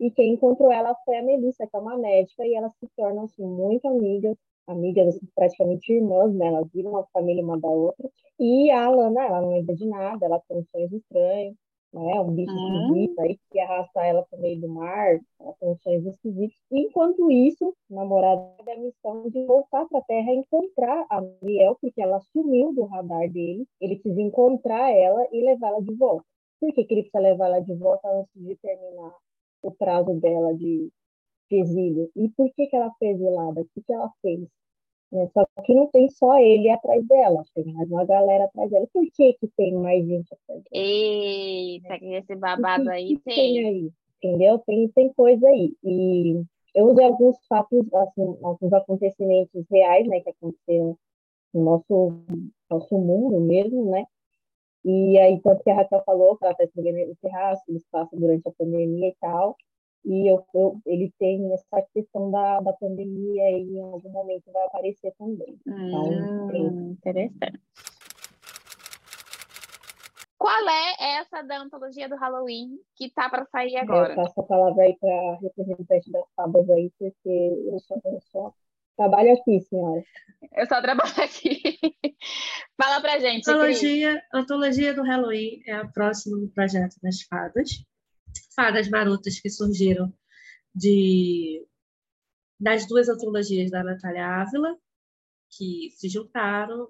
e 0.00 0.10
quem 0.10 0.32
encontrou 0.32 0.72
ela 0.72 0.96
foi 1.04 1.18
a 1.18 1.22
Melissa, 1.22 1.66
que 1.66 1.76
é 1.76 1.78
uma 1.78 1.98
médica, 1.98 2.46
e 2.46 2.54
elas 2.54 2.72
se 2.80 2.88
tornam 2.96 3.24
assim, 3.24 3.44
muito 3.44 3.86
amigas, 3.86 4.34
amigas 4.66 5.08
assim, 5.08 5.28
praticamente 5.34 5.92
irmãs, 5.92 6.34
né? 6.34 6.46
Elas 6.46 6.66
viram 6.72 6.92
uma 6.92 7.06
família 7.12 7.44
uma 7.44 7.60
da 7.60 7.68
outra. 7.68 8.08
E 8.38 8.70
a 8.70 8.86
Alana, 8.86 9.26
ela 9.26 9.42
não 9.42 9.50
lembra 9.50 9.74
de 9.74 9.86
nada, 9.86 10.24
ela 10.24 10.40
tem 10.48 10.64
sonhos 10.72 10.90
estranhos, 10.90 11.54
né? 11.92 12.18
Um 12.18 12.32
bicho 12.32 12.50
uhum. 12.50 12.86
esquisito 12.86 13.20
aí 13.20 13.38
que 13.50 13.60
arrasta 13.60 14.00
ela 14.02 14.22
para 14.22 14.38
o 14.38 14.42
meio 14.42 14.58
do 14.58 14.68
mar, 14.70 15.20
ela 15.38 15.52
tem 15.60 15.76
sonhos 15.76 16.06
esquisitos. 16.06 16.58
Enquanto 16.72 17.30
isso, 17.30 17.76
o 17.90 17.94
namorado 17.94 18.42
tem 18.64 18.74
a 18.74 18.80
missão 18.80 19.28
de 19.28 19.44
voltar 19.44 19.86
para 19.86 19.98
a 19.98 20.04
Terra 20.04 20.32
e 20.32 20.36
encontrar 20.36 21.04
a 21.10 21.20
Muriel, 21.20 21.76
porque 21.78 22.00
ela 22.00 22.20
sumiu 22.32 22.72
do 22.72 22.84
radar 22.84 23.30
dele. 23.30 23.66
Ele 23.78 23.96
precisa 23.96 24.22
encontrar 24.22 24.90
ela 24.92 25.28
e 25.30 25.42
levá-la 25.42 25.80
de 25.80 25.92
volta. 25.94 26.24
Por 26.58 26.72
que, 26.72 26.84
que 26.84 26.94
ele 26.94 27.02
precisa 27.02 27.22
levar 27.22 27.48
ela 27.48 27.60
de 27.60 27.74
volta 27.74 28.08
antes 28.08 28.32
de 28.34 28.56
terminar 28.56 29.14
o 29.62 29.70
prazo 29.70 30.14
dela 30.14 30.54
de, 30.54 30.90
de 31.50 31.56
exílio. 31.56 32.10
E 32.16 32.28
por 32.30 32.50
que, 32.52 32.66
que 32.66 32.76
ela 32.76 32.92
foi 32.98 33.08
exilada? 33.08 33.60
O 33.60 33.68
que, 33.74 33.82
que 33.82 33.92
ela 33.92 34.10
fez? 34.22 34.40
Né? 35.12 35.28
Só 35.32 35.44
que 35.64 35.74
não 35.74 35.88
tem 35.88 36.08
só 36.08 36.38
ele 36.38 36.70
atrás 36.70 37.04
dela, 37.06 37.44
tem 37.54 37.72
mais 37.72 37.90
uma 37.90 38.04
galera 38.04 38.44
atrás 38.44 38.70
dela. 38.70 38.86
Por 38.92 39.04
que, 39.12 39.34
que 39.34 39.48
tem 39.56 39.74
mais 39.74 40.06
gente 40.06 40.32
atrás 40.32 40.62
dela? 40.62 40.84
Eita, 40.84 41.98
que 41.98 42.14
esse 42.14 42.36
babado 42.36 42.84
que, 42.84 42.90
aí 42.90 43.16
que 43.16 43.22
tem. 43.22 43.34
tem 43.34 43.66
aí, 43.66 43.92
entendeu? 44.22 44.58
Tem, 44.60 44.88
tem 44.88 45.12
coisa 45.12 45.46
aí. 45.48 45.74
E 45.82 46.42
eu 46.74 46.86
usei 46.86 47.04
alguns 47.04 47.36
fatos, 47.48 47.92
assim, 47.92 48.38
alguns 48.42 48.72
acontecimentos 48.72 49.64
reais, 49.70 50.06
né, 50.06 50.20
que 50.20 50.30
aconteceram 50.30 50.96
no 51.52 51.64
nosso, 51.64 52.14
nosso 52.70 52.96
mundo 52.96 53.40
mesmo, 53.40 53.90
né? 53.90 54.04
E 54.84 55.18
aí, 55.18 55.40
tanto 55.42 55.62
que 55.62 55.70
a 55.70 55.74
Raquel 55.74 56.02
falou 56.04 56.36
que 56.36 56.44
ela 56.44 56.52
está 56.52 56.64
escrevendo 56.64 57.12
o 57.12 57.16
terraço, 57.16 57.62
eles 57.68 57.86
passam 57.90 58.18
durante 58.18 58.48
a 58.48 58.52
pandemia 58.52 59.08
e 59.08 59.16
tal. 59.20 59.56
E 60.04 60.30
eu, 60.32 60.42
eu, 60.54 60.80
ele 60.86 61.12
tem 61.18 61.52
essa 61.52 61.82
questão 61.92 62.30
da, 62.30 62.60
da 62.60 62.72
pandemia 62.72 63.50
e 63.50 63.76
em 63.76 63.80
algum 63.82 64.08
momento 64.10 64.50
vai 64.50 64.64
aparecer 64.66 65.12
também. 65.18 65.58
Então, 65.66 66.04
hum, 66.48 66.90
interessante. 66.92 67.60
Qual 70.38 70.68
é 70.70 71.18
essa 71.18 71.42
da 71.42 71.60
antologia 71.60 72.08
do 72.08 72.16
Halloween 72.16 72.78
que 72.96 73.10
tá 73.10 73.28
para 73.28 73.44
sair 73.44 73.76
agora? 73.76 74.14
Eu 74.14 74.16
passo 74.16 74.40
a 74.40 74.44
palavra 74.44 74.84
aí 74.84 74.96
para 74.98 75.10
a 75.10 75.38
representante 75.38 76.10
das 76.10 76.24
fábulas 76.34 76.70
aí, 76.70 76.90
porque 76.98 77.28
eu 77.28 77.78
sou, 77.80 78.00
eu 78.06 78.20
sou 78.22 78.54
Trabalho 79.00 79.32
aqui, 79.32 79.62
senhora. 79.62 80.04
Eu 80.58 80.66
só 80.66 80.82
trabalho 80.82 81.14
aqui. 81.24 81.78
Fala 82.76 83.00
pra 83.00 83.18
gente. 83.18 83.50
Antologia, 83.50 84.22
Antologia 84.30 84.92
do 84.92 85.02
Halloween 85.02 85.62
é 85.66 85.72
a 85.72 85.88
próxima 85.88 86.36
do 86.36 86.50
projeto 86.50 86.96
das 87.02 87.22
fadas. 87.22 87.82
Fadas 88.54 88.90
marotas 88.90 89.40
que 89.40 89.48
surgiram 89.48 90.12
de 90.74 91.66
das 92.60 92.86
duas 92.86 93.08
antologias 93.08 93.70
da 93.70 93.82
Natália 93.82 94.42
Ávila, 94.42 94.76
que 95.48 95.94
se 95.96 96.06
juntaram 96.10 96.88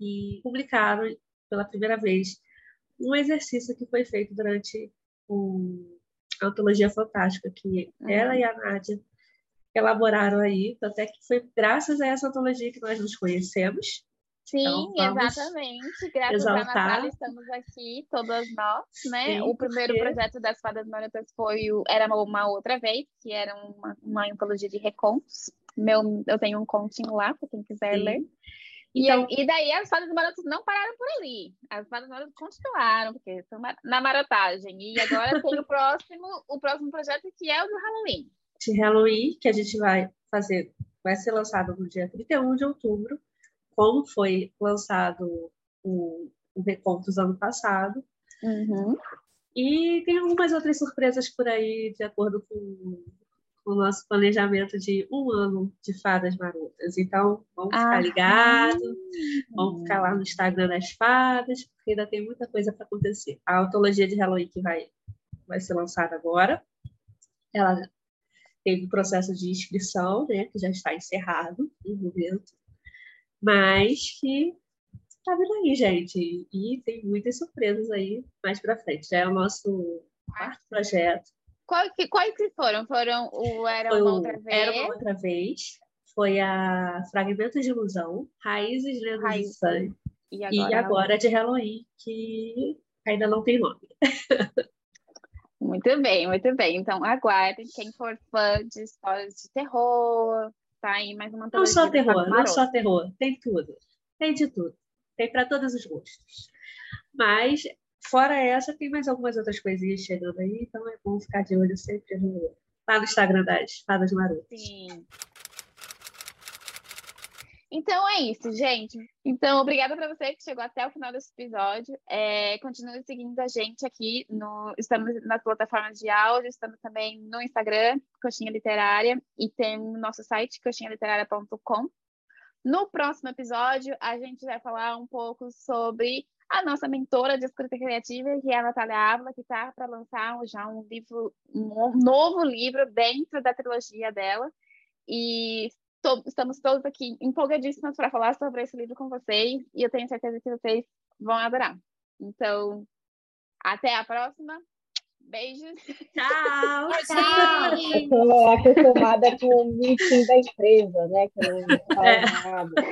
e 0.00 0.40
publicaram 0.42 1.04
pela 1.48 1.64
primeira 1.64 1.96
vez 1.96 2.40
um 2.98 3.14
exercício 3.14 3.76
que 3.76 3.86
foi 3.86 4.04
feito 4.04 4.34
durante 4.34 4.92
um, 5.28 5.98
a 6.42 6.46
Antologia 6.46 6.90
Fantástica, 6.90 7.48
que 7.54 7.92
uhum. 8.00 8.10
ela 8.10 8.36
e 8.36 8.42
a 8.42 8.52
Nádia 8.56 9.00
elaboraram 9.74 10.40
aí, 10.40 10.76
até 10.82 11.06
que 11.06 11.26
foi 11.26 11.48
graças 11.56 12.00
a 12.00 12.06
essa 12.06 12.28
antologia 12.28 12.72
que 12.72 12.80
nós 12.80 13.00
nos 13.00 13.16
conhecemos. 13.16 14.04
Sim, 14.44 14.90
então, 14.92 15.18
exatamente. 15.18 16.10
Graças 16.12 16.36
exaltar. 16.36 16.62
a 16.62 16.66
Natália 16.66 17.08
estamos 17.08 17.48
aqui, 17.50 18.06
todas 18.10 18.46
nós, 18.54 18.84
né? 19.10 19.26
Sim, 19.26 19.40
o 19.40 19.56
primeiro 19.56 19.94
porque... 19.94 20.12
projeto 20.12 20.38
das 20.38 20.60
Fadas 20.60 20.86
Marotas 20.86 21.32
foi 21.34 21.72
o, 21.72 21.82
era 21.88 22.06
uma 22.14 22.46
outra 22.48 22.78
vez, 22.78 23.06
que 23.22 23.32
era 23.32 23.54
uma, 23.54 23.96
uma 24.02 24.26
antologia 24.30 24.68
de 24.68 24.76
recontos. 24.76 25.50
Meu, 25.76 26.22
eu 26.26 26.38
tenho 26.38 26.60
um 26.60 26.66
continho 26.66 27.14
lá, 27.14 27.34
para 27.34 27.48
quem 27.48 27.62
quiser 27.62 27.96
Sim. 27.96 28.04
ler. 28.04 28.20
E, 28.94 29.06
então, 29.06 29.26
e 29.28 29.44
daí 29.44 29.72
as 29.72 29.88
fadas 29.88 30.08
marotas 30.10 30.44
não 30.44 30.62
pararam 30.62 30.96
por 30.96 31.08
ali. 31.18 31.52
As 31.68 31.88
fadas 31.88 32.08
marotas 32.08 32.34
continuaram, 32.34 33.12
porque 33.14 33.30
estão 33.30 33.60
na 33.82 34.00
marotagem. 34.00 34.76
E 34.78 35.00
agora 35.00 35.42
tem 35.42 35.58
o 35.58 35.64
próximo, 35.66 36.44
o 36.48 36.60
próximo 36.60 36.90
projeto 36.90 37.28
que 37.36 37.50
é 37.50 37.64
o 37.64 37.66
do 37.66 37.76
Halloween. 37.76 38.30
De 38.60 38.78
Halloween, 38.80 39.36
que 39.40 39.48
a 39.48 39.52
gente 39.52 39.76
vai 39.78 40.10
fazer, 40.30 40.72
vai 41.02 41.16
ser 41.16 41.32
lançado 41.32 41.76
no 41.76 41.88
dia 41.88 42.08
31 42.08 42.56
de 42.56 42.64
outubro, 42.64 43.18
como 43.76 44.06
foi 44.06 44.52
lançado 44.60 45.50
o, 45.82 46.30
o 46.54 46.62
Recontos 46.62 47.18
ano 47.18 47.36
passado. 47.36 48.02
Uhum. 48.42 48.96
E 49.54 50.02
tem 50.04 50.18
algumas 50.18 50.52
outras 50.52 50.78
surpresas 50.78 51.28
por 51.28 51.46
aí, 51.46 51.94
de 51.96 52.02
acordo 52.02 52.44
com 52.48 53.04
o 53.64 53.74
nosso 53.74 54.06
planejamento 54.06 54.78
de 54.78 55.08
um 55.10 55.32
ano 55.32 55.72
de 55.82 55.98
fadas 56.00 56.36
marotas. 56.36 56.98
Então, 56.98 57.44
vamos 57.56 57.74
ficar 57.74 57.96
ah, 57.96 58.00
ligados, 58.00 58.96
vamos 59.50 59.82
ficar 59.82 60.02
lá 60.02 60.14
no 60.14 60.22
Instagram 60.22 60.68
das 60.68 60.90
fadas, 60.92 61.64
porque 61.64 61.92
ainda 61.92 62.06
tem 62.06 62.24
muita 62.24 62.46
coisa 62.46 62.72
para 62.72 62.84
acontecer. 62.84 63.40
A 63.46 63.58
autologia 63.58 64.06
de 64.06 64.16
Halloween 64.16 64.48
que 64.48 64.60
vai, 64.60 64.88
vai 65.46 65.60
ser 65.60 65.74
lançada 65.74 66.14
agora, 66.16 66.62
ela 67.54 67.88
teve 68.64 68.86
o 68.86 68.88
processo 68.88 69.32
de 69.34 69.50
inscrição, 69.50 70.26
né, 70.26 70.46
que 70.46 70.58
já 70.58 70.70
está 70.70 70.94
encerrado 70.94 71.70
no 71.84 71.96
momento, 71.96 72.52
mas 73.42 74.18
que 74.18 74.56
está 75.08 75.36
vindo 75.36 75.54
aí, 75.54 75.74
gente. 75.74 76.48
E 76.52 76.82
tem 76.84 77.04
muitas 77.04 77.38
surpresas 77.38 77.90
aí 77.90 78.24
mais 78.42 78.60
para 78.60 78.78
frente. 78.78 79.08
Já 79.08 79.18
é 79.18 79.26
o 79.26 79.34
nosso 79.34 80.02
quarto 80.26 80.60
projeto. 80.68 81.30
Qual 81.66 81.90
que, 81.94 82.08
quais 82.08 82.34
que 82.36 82.50
foram? 82.50 82.86
Foram 82.86 83.30
o 83.32 83.66
Era 83.66 83.90
Foi 83.90 84.02
Uma 84.02 84.14
Outra 84.14 84.32
Vez? 84.40 84.46
Era 84.46 84.72
Uma 84.72 84.94
Outra 84.94 85.14
Vez. 85.14 85.60
Foi 86.14 86.40
a 86.40 87.02
Fragmentos 87.10 87.62
de 87.62 87.70
Ilusão, 87.70 88.28
Raízes, 88.42 89.02
Lendas 89.02 89.22
Raiz. 89.22 89.46
de 89.48 89.54
Sangue. 89.54 89.94
E 90.30 90.44
agora, 90.44 90.70
e 90.70 90.74
agora 90.74 91.18
de 91.18 91.28
Halloween, 91.28 91.86
que 91.98 92.78
ainda 93.06 93.26
não 93.26 93.42
tem 93.42 93.58
nome. 93.58 93.80
Muito 95.64 96.02
bem, 96.02 96.26
muito 96.26 96.54
bem. 96.54 96.76
Então, 96.76 97.04
aguardem. 97.04 97.66
Quem 97.74 97.92
for 97.92 98.18
fã 98.30 98.58
de 98.66 98.82
histórias 98.82 99.34
de 99.34 99.50
terror, 99.52 100.52
tá 100.80 100.92
aí 100.92 101.14
mais 101.14 101.32
uma 101.32 101.48
Não 101.52 101.66
só 101.66 101.90
terror, 101.90 102.28
não 102.28 102.46
só 102.46 102.66
terror. 102.70 103.10
Tem 103.18 103.38
tudo. 103.40 103.74
Tem 104.18 104.34
de 104.34 104.46
tudo. 104.48 104.74
Tem 105.16 105.30
para 105.30 105.46
todos 105.46 105.74
os 105.74 105.86
gostos. 105.86 106.48
Mas 107.14 107.62
Fora 108.08 108.36
essa, 108.36 108.76
tem 108.76 108.90
mais 108.90 109.08
algumas 109.08 109.36
outras 109.36 109.60
coisinhas 109.60 110.00
chegando 110.00 110.38
aí, 110.38 110.68
então 110.68 110.86
é 110.88 110.96
bom 111.02 111.18
ficar 111.18 111.42
de 111.42 111.56
olho 111.56 111.76
sempre 111.76 112.16
no, 112.18 112.54
lá 112.88 112.98
no 112.98 113.04
Instagram 113.04 113.44
das 113.44 113.78
Fadas 113.86 114.12
Marotas. 114.12 114.46
Sim. 114.48 115.06
Então 117.76 118.08
é 118.08 118.20
isso, 118.20 118.52
gente. 118.52 118.96
Então, 119.24 119.60
obrigada 119.60 119.96
para 119.96 120.06
você 120.06 120.32
que 120.32 120.44
chegou 120.44 120.62
até 120.62 120.86
o 120.86 120.92
final 120.92 121.10
desse 121.10 121.32
episódio. 121.36 121.98
É, 122.08 122.56
continue 122.58 123.02
seguindo 123.02 123.36
a 123.40 123.48
gente 123.48 123.84
aqui. 123.84 124.24
No, 124.30 124.72
estamos 124.78 125.12
nas 125.26 125.42
plataformas 125.42 125.98
de 125.98 126.08
áudio, 126.08 126.48
estamos 126.48 126.78
também 126.80 127.20
no 127.22 127.42
Instagram, 127.42 127.98
Coxinha 128.22 128.52
Literária, 128.52 129.20
e 129.36 129.50
tem 129.50 129.76
o 129.76 129.98
nosso 129.98 130.22
site, 130.22 130.60
coxinhaliteraria.com. 130.62 131.88
No 132.64 132.86
próximo 132.86 133.30
episódio, 133.30 133.96
a 134.00 134.16
gente 134.18 134.46
vai 134.46 134.60
falar 134.60 134.96
um 134.96 135.08
pouco 135.08 135.50
sobre 135.50 136.24
a 136.48 136.64
nossa 136.64 136.86
mentora 136.86 137.36
de 137.36 137.46
escrita 137.46 137.76
criativa, 137.76 138.40
que 138.40 138.52
é 138.52 138.56
a 138.56 138.62
Natália 138.62 138.96
Ávila, 138.96 139.34
que 139.34 139.40
está 139.40 139.72
para 139.72 139.86
lançar 139.86 140.38
já 140.46 140.68
um 140.68 140.86
livro, 140.88 141.34
um 141.52 141.98
novo 141.98 142.44
livro 142.44 142.88
dentro 142.92 143.42
da 143.42 143.52
trilogia 143.52 144.12
dela. 144.12 144.48
E 145.08 145.68
to, 146.04 146.22
estamos 146.26 146.60
todos 146.60 146.84
aqui 146.84 147.16
empolgadíssimas 147.20 147.96
para 147.96 148.10
falar 148.10 148.34
sobre 148.34 148.62
esse 148.62 148.76
livro 148.76 148.94
com 148.94 149.08
vocês, 149.08 149.62
e 149.74 149.82
eu 149.82 149.90
tenho 149.90 150.06
certeza 150.06 150.38
que 150.38 150.50
vocês 150.50 150.84
vão 151.18 151.34
adorar. 151.34 151.76
Então, 152.20 152.86
até 153.64 153.96
a 153.96 154.04
próxima. 154.04 154.60
Beijos. 155.20 155.80
Tchau. 156.12 156.90
Tchau. 157.06 157.74
Eu 157.94 158.08
tô 158.10 158.48
acostumada 158.48 159.38
com 159.38 159.46
o 159.46 159.72
meeting 159.72 160.26
da 160.26 160.36
empresa, 160.36 161.08
né? 161.08 161.28
Que 161.28 161.48
não 161.48 161.94
fala 161.94 162.08
é. 162.08 162.20
nada. 162.20 162.82